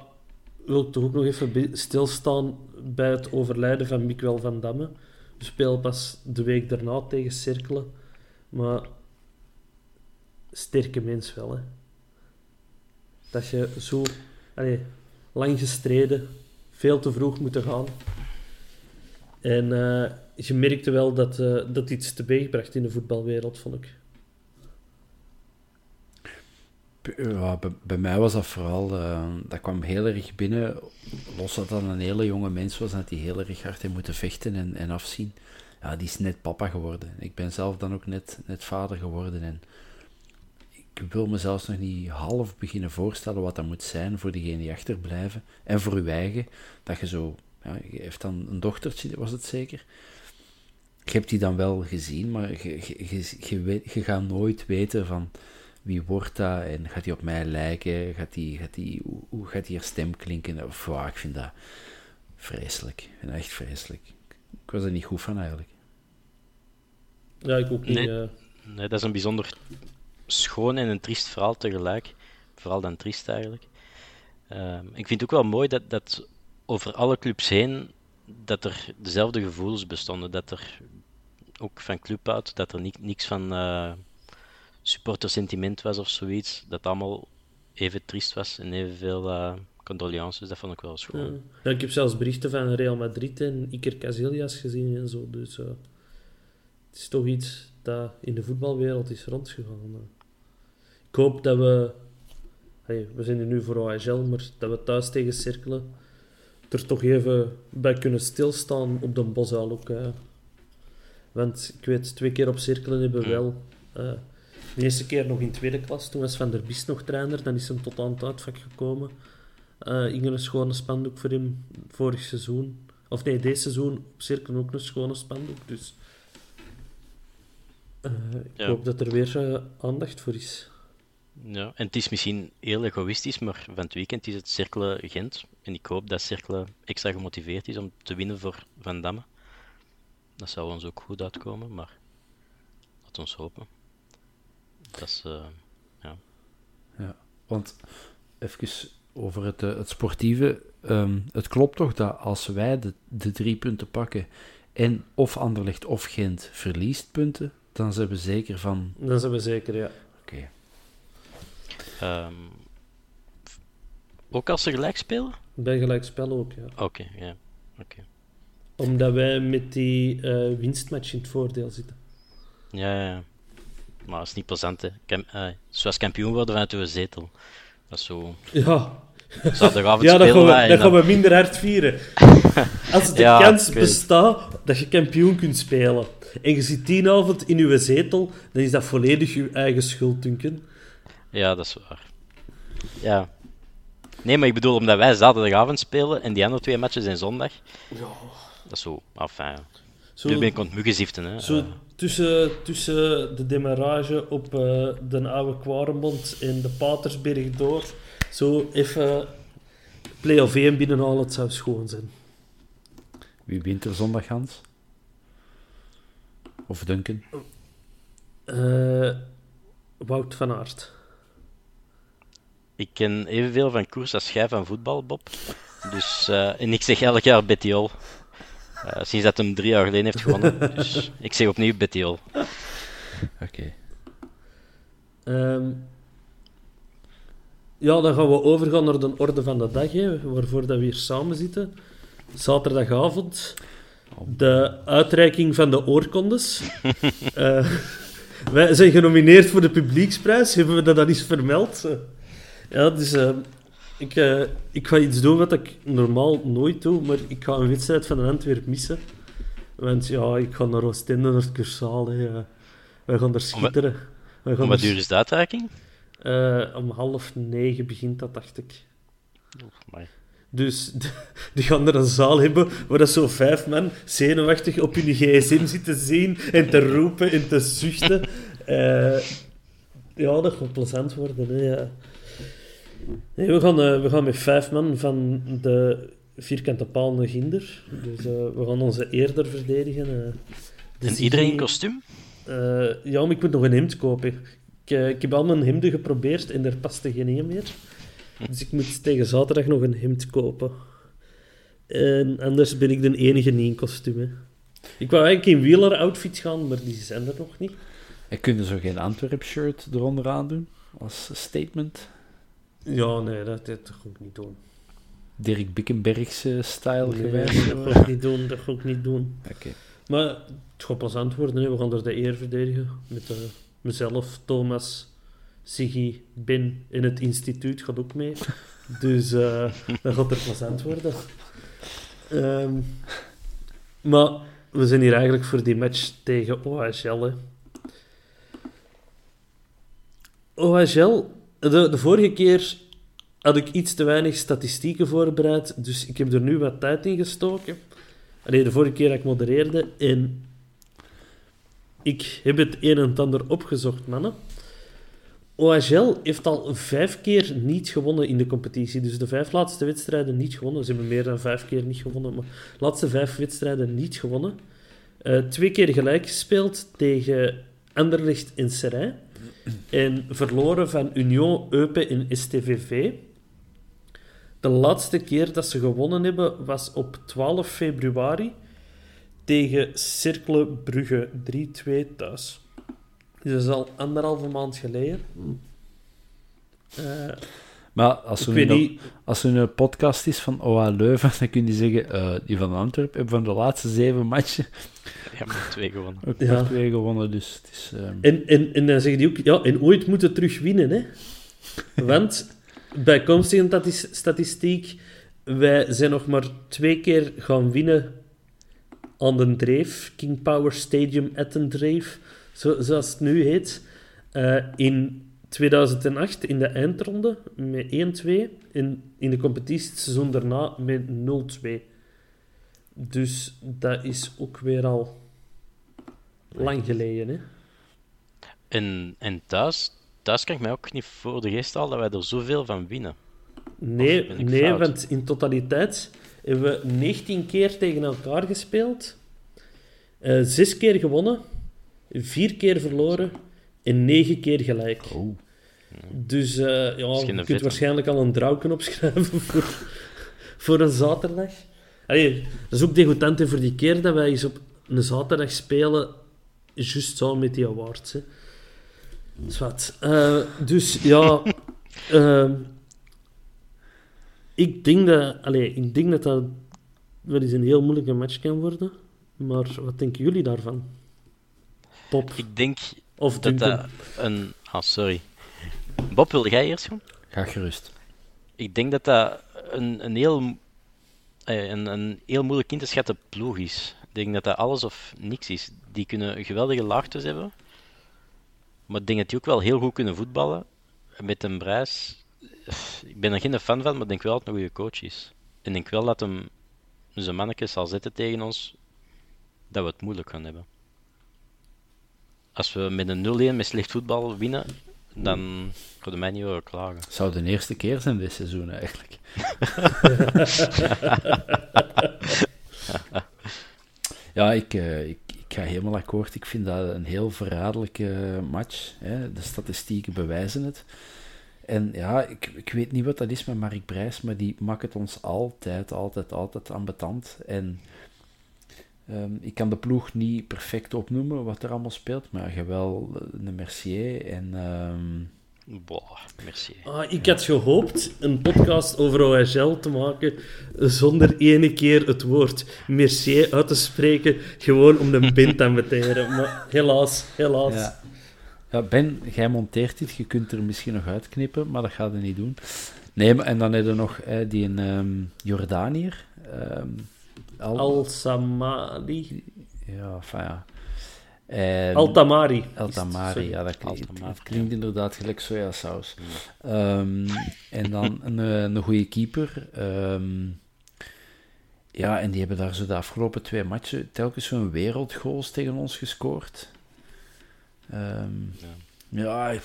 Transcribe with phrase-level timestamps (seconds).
[0.67, 4.91] wil ik toch ook nog even stilstaan bij het overlijden van Mikkel van Damme.
[5.39, 7.93] We spelen pas de week daarna tegen Cerkelen.
[8.49, 8.89] Maar
[10.53, 11.63] sterke mens wel, hè.
[13.31, 14.03] Dat je zo
[14.55, 14.81] allee,
[15.33, 16.29] lang gestreden,
[16.71, 17.87] veel te vroeg moeten gaan.
[19.41, 23.75] En eh, je merkte wel dat, eh, dat iets teweeg bracht in de voetbalwereld, vond
[23.75, 23.98] ik.
[27.17, 30.81] Ja, bij, mij was dat vooral, eh, dat kwam heel erg binnen,
[31.37, 34.15] los dat dat een hele jonge mens was, dat hij heel erg hard heeft moeten
[34.15, 35.33] vechten en, en afzien.
[35.83, 37.15] Ja, die is net papa geworden.
[37.19, 39.61] Ik ben zelf dan ook net, net vader geworden en
[41.01, 44.59] ik wil me zelfs nog niet half beginnen voorstellen wat dat moet zijn voor diegenen
[44.59, 46.47] die achterblijven en voor uw eigen,
[46.83, 49.85] dat je zo, ja, je heeft dan een dochtertje, was het zeker?
[51.05, 52.81] Je hebt die dan wel gezien, maar je,
[53.39, 55.31] je, je gaat nooit weten van
[55.83, 59.47] wie wordt dat en gaat hij op mij lijken, gaat die, gaat die, hoe, hoe
[59.47, 60.65] gaat die haar stem klinken?
[60.65, 61.51] Of, wow, ik vind dat
[62.37, 64.03] vreselijk, ik vind dat echt vreselijk.
[64.65, 65.69] Ik was er niet goed van eigenlijk.
[67.39, 67.95] Ja, ik ook niet.
[67.95, 68.23] Nee.
[68.23, 68.29] eh.
[68.65, 69.53] Nee, dat is een bijzonder
[70.27, 72.15] schoon en een triest verhaal tegelijk.
[72.55, 73.67] Vooral dan triest eigenlijk.
[74.49, 76.29] Ehm, ik vind het ook wel mooi dat, dat
[76.67, 77.91] over alle clubs heen
[78.45, 80.31] dat er dezelfde gevoelens bestonden.
[80.31, 80.81] Dat er
[81.61, 83.93] ook van club uit, dat er ni niks van eh
[84.89, 86.65] supportersentiment was of zoiets.
[86.69, 87.29] Dat allemaal
[87.75, 90.49] even triest was en evenveel eh condolences.
[90.49, 91.33] Dat vond ik wel schoon.
[91.33, 91.39] Ja.
[91.65, 95.27] Ja, ik heb zelfs berichten van Real Madrid en Iker Casillas gezien en zo.
[95.31, 95.67] Dus eh,
[96.91, 99.95] het is toch iets dat in de voetbalwereld is rondgegaan.
[99.95, 100.01] eh.
[101.09, 101.91] Ik hoop dat we...
[102.83, 105.91] hey, we zijn er nu voor OHL, maar dat we thuis tegen Cirkelen
[106.69, 109.91] er toch even bij kunnen stilstaan op de Bosuil ook.
[109.91, 110.07] eh.
[111.33, 113.63] Want ik weet, twee keer op Cirkelen hebben we wel...
[113.93, 114.13] eh,
[114.79, 117.43] de eerste keer nog in tweede klas, toen was Van der Biest nog trainer.
[117.43, 119.11] Dan is hem tot aan het uitvak gekomen.
[119.79, 122.87] Eh heb een schone spandoek voor hem vorig seizoen.
[123.09, 125.57] Of nee, deze seizoen op Cirkel ook een schone spandoek.
[125.67, 125.95] Dus
[128.01, 128.13] eh,
[128.45, 128.67] ik Ja.
[128.67, 130.71] hoop dat er weer eh, aandacht voor is.
[131.43, 135.45] Ja, en het is misschien heel egoïstisch, maar van het weekend is het Cercle Gent.
[135.63, 139.23] En ik hoop dat Cercle extra gemotiveerd is om te winnen voor Van Damme.
[140.37, 141.99] Dat zou ons ook goed uitkomen, maar
[143.05, 143.78] laat ons hopen.
[144.99, 145.45] Dat is, eh,
[146.03, 146.17] ja.
[146.99, 147.77] Ja, want
[148.39, 150.63] even over het, eh, het sportieve.
[150.81, 154.27] ehm, het klopt toch dat als wij de, de drie punten pakken
[154.73, 158.93] en of Anderlecht of Gent verliest punten, dan zijn we zeker van...
[158.97, 159.91] Dat zijn we zeker, ja.
[160.23, 160.49] Oké,
[162.01, 162.33] Ehm,
[164.31, 165.33] ook als ze gelijk spelen?
[165.55, 166.85] Bij gelijk spel ook, ja.
[166.85, 167.37] Oké, ja.
[167.81, 168.05] Oké.
[168.77, 171.97] Omdat wij met die eh, winstmatch in het voordeel zitten.
[172.71, 173.23] Ja, ja, ja.
[174.09, 174.89] Maar dat is niet plezant, hè.
[175.07, 177.31] Kam eh, zoals kampioen worden vanuit uw zetel.
[177.89, 178.35] Dat is zo...
[178.53, 178.93] Ja,
[179.43, 181.99] Zaterdagavond ja dat, gaan spelen we, dat gaan dan- we minder hard vieren.
[182.93, 186.07] Als de Ja, kans bestaat dat je kampioen kunt spelen
[186.43, 190.23] en je zit die avond in uw zetel, dan is dat volledig je eigen schuld,
[190.23, 190.63] Duncan.
[191.31, 192.03] Ja, dat is waar.
[193.01, 193.29] Ja.
[194.23, 197.53] Nee, maar ik bedoel, omdat wij zaterdagavond spelen en die andere twee matches zijn zondag.
[197.89, 199.57] Dat is zo, enfin.
[200.15, 201.41] Zo, Nu ben ik aan het muggenziften, hè.
[201.41, 201.65] zo Eh,
[201.99, 207.85] tussen, tussen de demarrage op eh, de oude Quaremont en de Patersberg door,
[208.31, 209.27] zo even
[210.21, 212.11] play-off 1 binnenhalen, het zou schoon zijn.
[213.45, 214.61] wie wint er zondag, Hans?
[216.67, 217.23] Of Duncan?
[218.45, 219.11] Eh,
[219.97, 220.93] Wout van Aert.
[222.77, 225.31] ik ken evenveel van koers als jij van voetbal, Bob.
[225.91, 227.91] Dus, eh, en ik zeg elk jaar Bettiol.
[228.85, 230.59] Eh, sinds dat hem drie jaar geleden heeft gewonnen.
[230.75, 232.19] Dus ik zeg opnieuw Bettiol.
[233.41, 233.73] Oké.
[235.25, 235.65] Ehm,
[237.79, 240.85] ja, dan gaan we overgaan naar de orde van de dag, hè, waarvoor dat we
[240.85, 241.75] hier samen zitten.
[242.35, 243.55] Zaterdagavond,
[244.37, 246.61] de uitreiking van de oorkondes.
[247.35, 247.67] Eh,
[248.53, 251.89] wij zijn genomineerd voor de publieksprijs, hebben we dat dan eens vermeld?
[252.71, 253.31] Ja, dus eh,
[253.99, 257.69] ik, eh, ik ga iets doen wat ik normaal nooit doe, maar ik ga een
[257.69, 258.99] wedstrijd van een Antwerp missen.
[259.75, 262.07] Want ja, ik ga naar Oostende, naar het Cursaal.
[262.09, 262.47] hè, ja.
[263.05, 263.95] Wij gaan er schitteren.
[264.43, 265.69] Wij gaan Om wat er duur is de uitreiking?
[266.23, 268.85] eh, om half negen begint dat, dacht ik.
[269.91, 270.09] Maar,
[270.51, 270.93] Dus
[271.55, 275.67] die gaan er een zaal hebben waar dat zo vijf man zenuwachtig op hun gsm
[275.67, 278.23] zitten zien en te roepen en te zuchten.
[278.69, 279.19] Eh,
[280.15, 281.49] ja, dat gaat plezant worden.
[281.49, 281.91] Hè, ja.
[283.35, 287.83] Nee, we, gaan, eh, we gaan met vijf man van de vierkante paal naar Ginder.
[288.05, 290.35] Dus eh, we gaan onze eerder verdedigen.
[290.99, 292.03] Dus en iedereen in kostuum?
[292.47, 294.29] eh, ja, maar ik moet nog een hemd kopen.
[294.29, 297.65] Ik, ik heb al mijn hemden geprobeerd en er paste geen een meer.
[298.49, 300.71] Dus ik moet tegen zaterdag nog een hemd kopen.
[301.87, 304.19] En anders ben ik de enige niet in kostuum.
[304.19, 304.29] hè.
[304.99, 307.73] Ik wou eigenlijk in wieler-outfit gaan, maar die zijn er nog niet.
[308.29, 310.69] En kunnen zo geen Antwerp-shirt eronder aan doen?
[310.99, 312.09] Als statement?
[312.89, 314.57] Ja, nee, dat, dat ga ik niet doen.
[315.37, 317.69] Dirk Bickenbergse style Nee, gewijs?
[317.69, 319.39] dat ga ik niet doen, dat ga ik niet doen.
[319.51, 319.69] Oké.
[320.09, 320.29] Maar
[320.77, 321.63] het gaat plezant worden.
[321.63, 321.71] Hè.
[321.71, 322.89] We gaan er de eer verdedigen.
[323.07, 323.37] Met eh,
[323.81, 325.09] mezelf, Thomas,
[325.63, 328.33] Siggy, Ben in het instituut gaat ook mee.
[329.01, 329.73] Dus uh,
[330.03, 331.13] dat gaat er plezant worden.
[332.33, 332.85] Um,
[334.01, 334.31] maar
[334.71, 337.23] we zijn hier eigenlijk voor die match tegen OHL.
[337.23, 337.33] Hè.
[340.55, 341.25] OHL,
[341.59, 342.77] de, de vorige keer
[343.39, 347.17] had ik iets te weinig statistieken voorbereid, dus ik heb er nu wat tijd in
[347.17, 347.79] gestoken.
[348.43, 349.87] Allee, de vorige keer dat ik modereerde.
[349.99, 350.45] En
[352.03, 354.35] ik heb het een en ander opgezocht, mannen.
[355.55, 359.01] OHL heeft al vijf keer niet gewonnen in de competitie.
[359.01, 360.85] Dus de vijf laatste wedstrijden niet gewonnen.
[360.85, 362.45] Ze hebben meer dan vijf keer niet gewonnen, maar
[362.79, 364.59] de laatste vijf wedstrijden niet gewonnen.
[365.23, 369.15] Uh, twee keer gelijk gespeeld tegen Anderlecht en Serij.
[369.91, 373.13] En verloren van Union, Eupen en STVV.
[374.61, 378.55] De laatste keer dat ze gewonnen hebben was op 12 februari
[379.45, 382.61] tegen Cercle Brugge 3-2 thuis.
[383.43, 385.21] Dus dat is al anderhalve maand geleden.
[386.99, 387.33] Uh,
[387.99, 389.01] maar als er, niet...
[389.25, 392.75] als er een podcast is van OA Leuven, dan kun je zeggen, uh, die van
[392.75, 394.67] Antwerpen hebben van de laatste zeven matchen...
[395.39, 396.23] Ja, maar twee gewonnen.
[396.27, 396.63] Ook ja.
[396.63, 397.93] twee gewonnen, dus het is...
[397.95, 398.19] Um...
[398.21, 401.05] En, en, en dan zeggen die ook, ja, en ooit moeten terug winnen, hè.
[402.05, 402.59] Want
[403.05, 405.01] bijkomstige statistiek,
[405.45, 408.15] wij zijn nog maar twee keer gaan winnen
[409.19, 412.19] aan de Dreef, King Power Stadium at the Dreef,
[412.53, 413.83] zo, zoals het nu heet.
[414.33, 417.89] Uh, in 2008 in de eindronde met 1-2,
[418.73, 421.03] in, in de competitie het seizoen daarna met
[421.65, 421.69] 0-2.
[422.95, 425.17] Dus dat is ook weer al
[426.49, 427.29] lang geleden.
[427.29, 427.39] Hè?
[428.69, 429.91] En, en thuis,
[430.23, 432.87] thuis kan ik mij ook niet voor de geest halen dat wij er zoveel van
[432.87, 433.15] winnen.
[433.79, 436.11] Nee, nee want in totaliteit
[436.45, 439.17] hebben we 19 keer tegen elkaar gespeeld,
[440.21, 441.41] uh, 6 keer gewonnen,
[442.11, 443.31] 4 keer verloren
[443.83, 445.03] en 9 keer gelijk.
[445.15, 445.39] Oh.
[446.11, 449.65] Dus uh, ja, je kunt waarschijnlijk al een drauken opschrijven voor,
[450.57, 451.53] voor een zaterdag.
[452.07, 456.09] Allee, dat is ook degoutant voor die keer dat wij eens op een zaterdag spelen,
[456.75, 458.13] juist zo met die awards.
[458.13, 458.21] Hè.
[459.47, 459.97] Zwat.
[460.03, 461.43] Uh, dus ja,
[462.13, 462.51] uh,
[464.55, 466.45] ik, denk dat, allee, ik denk dat dat
[467.21, 468.91] wel eens een heel moeilijke match kan worden.
[469.37, 470.85] Maar wat denken jullie daarvan?
[472.11, 472.33] Pop.
[472.37, 472.79] Ik denk
[473.19, 474.53] of dat dat een...
[474.65, 475.21] Ah, sorry.
[476.13, 477.01] Bob, wil jij eerst gaan?
[477.29, 477.93] Ga gerust.
[478.57, 480.57] Ik denk dat dat een, een, heel,
[481.45, 483.97] eh, een, een heel moeilijk in te schatten ploeg is.
[484.03, 485.71] Ik denk dat dat alles of niks is.
[485.93, 487.53] Die kunnen geweldige laagtes hebben.
[488.87, 490.65] Maar ik denk dat die ook wel heel goed kunnen voetballen.
[491.21, 492.25] Met een Brijs.
[493.07, 495.03] Ik ben er geen fan van, maar ik denk wel dat het een goede coach
[495.03, 495.33] is.
[495.63, 496.49] En ik denk wel dat hem
[497.15, 498.75] zijn mannetjes zal zetten tegen ons.
[499.69, 500.67] Dat we het moeilijk gaan hebben.
[502.59, 504.65] Als we met een 0-1 met slecht voetbal winnen,
[505.15, 507.01] dan kunnen mij niet klagen.
[507.01, 509.19] Het zou de eerste keer zijn dit seizoen eigenlijk.
[514.39, 516.35] ja, ik, uh, ik, ik, ga helemaal akkoord.
[516.35, 518.93] Ik vind dat een heel verraderlijke match.
[518.99, 519.33] Hè.
[519.33, 520.85] De statistieken bewijzen het.
[521.67, 524.83] En ja, ik, ik weet niet wat dat is met Mark Brijs, maar die maakt
[524.83, 527.39] het ons altijd, altijd, altijd ambetant.
[527.47, 527.81] En
[529.11, 533.21] um, ik kan de ploeg niet perfect opnoemen wat er allemaal speelt, maar je wel
[533.45, 534.55] een Mercier en...
[534.55, 535.31] Um...
[535.85, 536.77] Boah, Mercier.
[536.85, 540.33] Ah, ik had gehoopt een podcast over OHL te maken
[540.77, 546.29] zonder ene keer het woord Mercier uit te spreken, gewoon om de bind te meteren.
[546.37, 547.75] Maar helaas, helaas.
[547.75, 548.01] Ja.
[548.71, 552.19] Ja, Ben, jij monteert dit, je kunt er misschien nog uitknippen, maar dat gaat er
[552.19, 552.57] niet doen.
[553.13, 556.25] Nee, maar, en dan heb je nog eh, die een um, Jordaniër.
[556.77, 556.95] Um,
[557.59, 559.45] Al, Al-Samari.
[559.87, 560.65] Ja, enfin ja.
[561.49, 562.65] En, Altamari.
[562.77, 566.15] Altamari, ja, dat klinkt, dat klinkt inderdaad gelijk sojasaus.
[566.63, 566.99] Ja.
[566.99, 567.27] Um,
[567.71, 569.69] en dan een, eh, een goede keeper.
[569.79, 570.61] Um,
[571.91, 575.97] ja, en die hebben daar zo de afgelopen twee matchen telkens zo'n wereldgoals tegen ons
[575.97, 576.69] gescoord.
[577.95, 578.55] Um,
[579.09, 579.53] ja.
[579.53, 579.61] ja,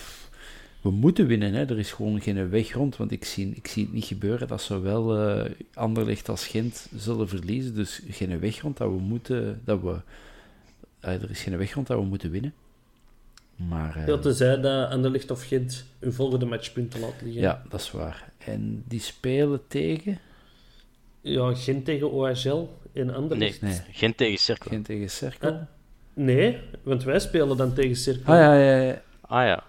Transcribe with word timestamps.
we 0.84 0.92
moeten 0.92 1.28
winnen. 1.28 1.54
Hè. 1.54 1.66
Er 1.66 1.80
is 1.80 1.92
gewoon 1.92 2.22
geen 2.22 2.50
weg 2.50 2.74
rond. 2.74 2.98
Want 2.98 3.12
ik 3.12 3.26
zie, 3.26 3.52
ik 3.56 3.68
zie 3.68 3.84
het 3.84 3.94
niet 3.94 4.06
gebeuren 4.06 4.48
dat 4.48 4.62
zowel 4.62 5.30
uh, 5.38 5.52
Anderlecht 5.74 6.30
als 6.30 6.48
Gent 6.48 6.88
zullen 6.96 7.28
verliezen. 7.28 7.76
Dus 7.76 8.02
geen 8.10 8.40
weg 8.40 8.62
rond 8.62 8.78
dat 8.78 8.90
we 8.90 9.00
moeten. 9.00 9.62
Dat 9.66 9.82
we, 9.82 9.90
uh, 11.06 11.14
er 11.22 11.30
is 11.30 11.42
geen 11.42 11.58
weg 11.58 11.74
rond 11.74 11.88
dat 11.88 11.98
we 11.98 12.06
moeten 12.06 12.32
winnen. 12.32 12.54
Maar, 13.56 13.98
uh, 13.98 14.08
ja, 14.08 14.18
tenzij 14.18 14.62
dat 14.62 14.90
Anderlecht 14.90 15.32
of 15.32 15.44
Gent 15.44 15.86
hun 16.00 16.14
volgende 16.14 16.46
matchpunten 16.46 17.00
laten 17.00 17.26
liggen. 17.26 17.42
Ja, 17.42 17.64
dat 17.70 17.80
is 17.80 17.92
waar. 17.92 18.32
En 18.38 18.84
die 18.88 19.00
spelen 19.00 19.62
tegen. 19.68 20.20
Ja, 21.22 21.54
Gent 21.54 21.86
tegen 21.86 22.12
OHL 22.12 22.70
in 22.92 23.14
Anderlecht. 23.14 23.62
Nee, 23.62 23.72
nee. 23.72 23.82
Gent 23.92 24.18
tegen 24.18 24.38
Cirkel. 24.38 24.72
Gent 24.72 24.86
tegen 24.86 25.10
Cirkel. 25.10 25.68
Nee, 26.14 26.60
want 26.84 27.04
wij 27.04 27.20
spelen 27.20 27.58
dan 27.58 27.74
tegen 27.74 27.96
Cirkel. 27.96 28.34
Ah 28.34 28.40
ja, 28.40 28.54
ja, 28.54 28.82
ja. 28.82 29.02
Ah 29.22 29.46
ja. 29.46 29.64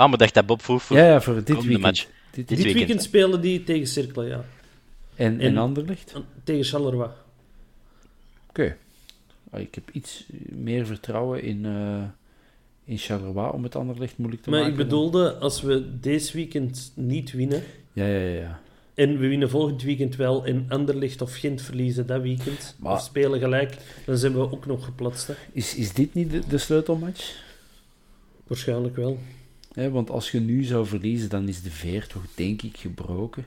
Ah, 0.00 0.08
maar 0.08 0.18
dacht 0.18 0.34
dat 0.34 0.46
Bob 0.46 0.62
vroeg 0.62 0.82
voor 0.82 0.96
Ja, 0.96 1.04
ja, 1.06 1.20
voor 1.20 1.34
dit 1.34 1.48
weekend. 1.48 1.80
Match. 1.80 2.06
Dit, 2.30 2.48
dit, 2.48 2.62
dit 2.62 2.72
weekend, 2.72 3.02
spelen 3.02 3.40
die 3.40 3.64
tegen 3.64 3.86
Cirkel, 3.86 4.24
ja. 4.24 4.44
En, 5.14 5.40
en, 5.40 5.56
Anderlecht? 5.56 6.14
Tegen 6.44 6.64
Charleroi. 6.64 7.08
Oké. 7.08 7.14
Okay. 8.48 8.76
Ah, 9.50 9.60
ik 9.60 9.74
heb 9.74 9.90
iets 9.92 10.26
meer 10.48 10.86
vertrouwen 10.86 11.42
in, 11.42 11.64
uh, 11.64 12.02
in 12.84 12.98
Charleroi 12.98 13.50
om 13.50 13.62
het 13.62 13.76
Anderlecht 13.76 14.18
moeilijk 14.18 14.42
te 14.42 14.50
Maar 14.50 14.58
maken. 14.58 14.74
ik 14.74 14.82
bedoelde, 14.84 15.34
als 15.34 15.62
we 15.62 16.00
deze 16.00 16.32
weekend 16.32 16.92
niet 16.94 17.32
winnen, 17.32 17.62
Ja, 17.92 18.06
ja, 18.06 18.18
ja. 18.18 18.40
ja. 18.40 18.60
en 18.94 19.18
we 19.18 19.28
winnen 19.28 19.50
volgend 19.50 19.82
weekend 19.82 20.16
wel, 20.16 20.44
en 20.46 20.64
Anderlecht 20.68 21.22
of 21.22 21.36
Gent 21.36 21.62
verliezen 21.62 22.06
dat 22.06 22.22
weekend, 22.22 22.76
Maar- 22.78 22.92
of 22.92 23.00
spelen 23.00 23.40
gelijk, 23.40 23.76
dan 24.06 24.16
zijn 24.16 24.32
we 24.32 24.50
ook 24.50 24.66
nog 24.66 24.84
geplaatst. 24.84 25.26
Hè? 25.26 25.34
Is, 25.52 25.74
is 25.74 25.92
dit 25.92 26.14
niet 26.14 26.30
de, 26.30 26.42
de 26.48 26.58
sleutelmatch? 26.58 27.42
Waarschijnlijk 28.46 28.96
wel. 28.96 29.18
Hè, 29.72 29.90
want 29.90 30.10
als 30.10 30.30
je 30.30 30.40
nu 30.40 30.64
zou 30.64 30.86
verliezen, 30.86 31.28
dan 31.28 31.48
is 31.48 31.62
de 31.62 31.70
veer 31.70 32.06
toch 32.06 32.24
denk 32.34 32.62
ik 32.62 32.76
gebroken. 32.76 33.44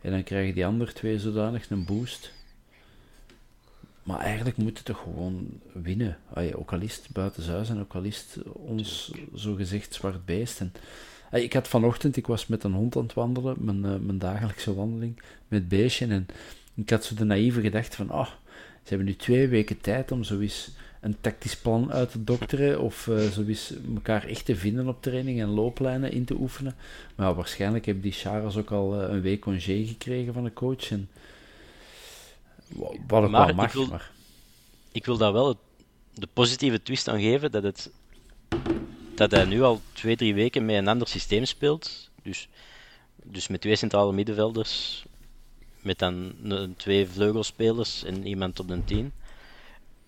En 0.00 0.10
dan 0.10 0.22
krijgen 0.22 0.54
die 0.54 0.66
andere 0.66 0.92
twee 0.92 1.18
zodanig 1.18 1.70
een 1.70 1.84
boost. 1.84 2.32
Maar 4.02 4.18
eigenlijk 4.18 4.56
moet 4.56 4.76
het 4.76 4.86
toch 4.86 4.98
gewoon 4.98 5.48
winnen. 5.72 6.18
Allee, 6.32 6.58
ook 6.58 6.72
al 6.72 6.80
is 6.80 6.96
het 6.96 7.08
buitenshuis 7.12 7.68
en 7.68 7.80
ook 7.80 7.94
al 7.94 8.02
is 8.02 8.26
het 8.30 8.44
ons 8.44 9.12
zogezegd 9.34 9.94
zwart 9.94 10.24
beest. 10.24 10.60
En, 10.60 10.72
allee, 11.30 11.44
ik 11.44 11.52
had 11.52 11.68
vanochtend, 11.68 12.16
ik 12.16 12.26
was 12.26 12.46
met 12.46 12.64
een 12.64 12.72
hond 12.72 12.96
aan 12.96 13.02
het 13.02 13.14
wandelen, 13.14 13.56
mijn, 13.58 13.84
eh, 13.84 13.96
mijn 13.96 14.18
dagelijkse 14.18 14.74
wandeling, 14.74 15.22
met 15.48 15.68
beestje. 15.68 16.06
En 16.06 16.26
ik 16.74 16.90
had 16.90 17.04
zo 17.04 17.14
de 17.14 17.24
naïeve 17.24 17.60
gedachte 17.60 17.96
van, 17.96 18.10
ah, 18.10 18.26
ze 18.82 18.88
hebben 18.88 19.06
nu 19.06 19.16
twee 19.16 19.48
weken 19.48 19.80
tijd 19.80 20.12
om 20.12 20.24
zoiets 20.24 20.70
een 21.02 21.16
tactisch 21.20 21.56
plan 21.56 21.92
uit 21.92 22.10
te 22.10 22.24
dokteren 22.24 22.80
of 22.80 23.08
zoiets 23.30 23.72
elkaar 23.94 24.26
echt 24.26 24.44
te 24.44 24.56
vinden 24.56 24.88
op 24.88 25.02
training 25.02 25.40
en 25.40 25.48
looplijnen 25.48 26.12
in 26.12 26.24
te 26.24 26.34
oefenen. 26.34 26.74
Maar 27.14 27.26
ja, 27.28 27.34
waarschijnlijk 27.34 27.84
hebben 27.84 28.02
die 28.02 28.12
Charas 28.12 28.56
ook 28.56 28.70
al 28.70 29.00
eh, 29.02 29.12
een 29.14 29.20
week 29.20 29.40
congé 29.40 29.84
gekregen 29.86 30.32
van 30.32 30.44
de 30.44 30.52
coach. 30.52 30.90
En, 30.90 31.08
wa- 32.68 32.94
wat 33.06 33.22
ook 33.22 33.30
Maar 33.30 33.40
wel 33.40 33.48
ik 33.48 33.54
mag, 33.54 33.72
wil- 33.72 33.86
maar... 33.86 34.10
Ik 34.92 35.06
wil 35.06 35.16
daar 35.16 35.32
wel 35.32 35.48
het- 35.48 35.56
de 36.14 36.28
positieve 36.32 36.82
twist 36.82 37.08
aan 37.08 37.20
geven 37.20 37.50
dat, 37.50 37.62
het, 37.62 37.90
dat 39.14 39.30
hij 39.30 39.44
nu 39.44 39.62
al 39.62 39.80
twee, 39.92 40.16
drie 40.16 40.34
weken 40.34 40.64
met 40.64 40.76
een 40.76 40.88
ander 40.88 41.08
systeem 41.08 41.44
speelt. 41.44 42.10
Dus, 42.22 42.48
dus 43.22 43.48
met 43.48 43.60
twee 43.60 43.76
centrale 43.76 44.12
middenvelders, 44.12 45.04
met 45.80 45.98
dan 45.98 46.34
twee 46.76 47.06
vleugelspelers 47.06 48.04
en 48.04 48.26
iemand 48.26 48.60
op 48.60 48.68
de 48.68 48.84
tien. 48.84 49.12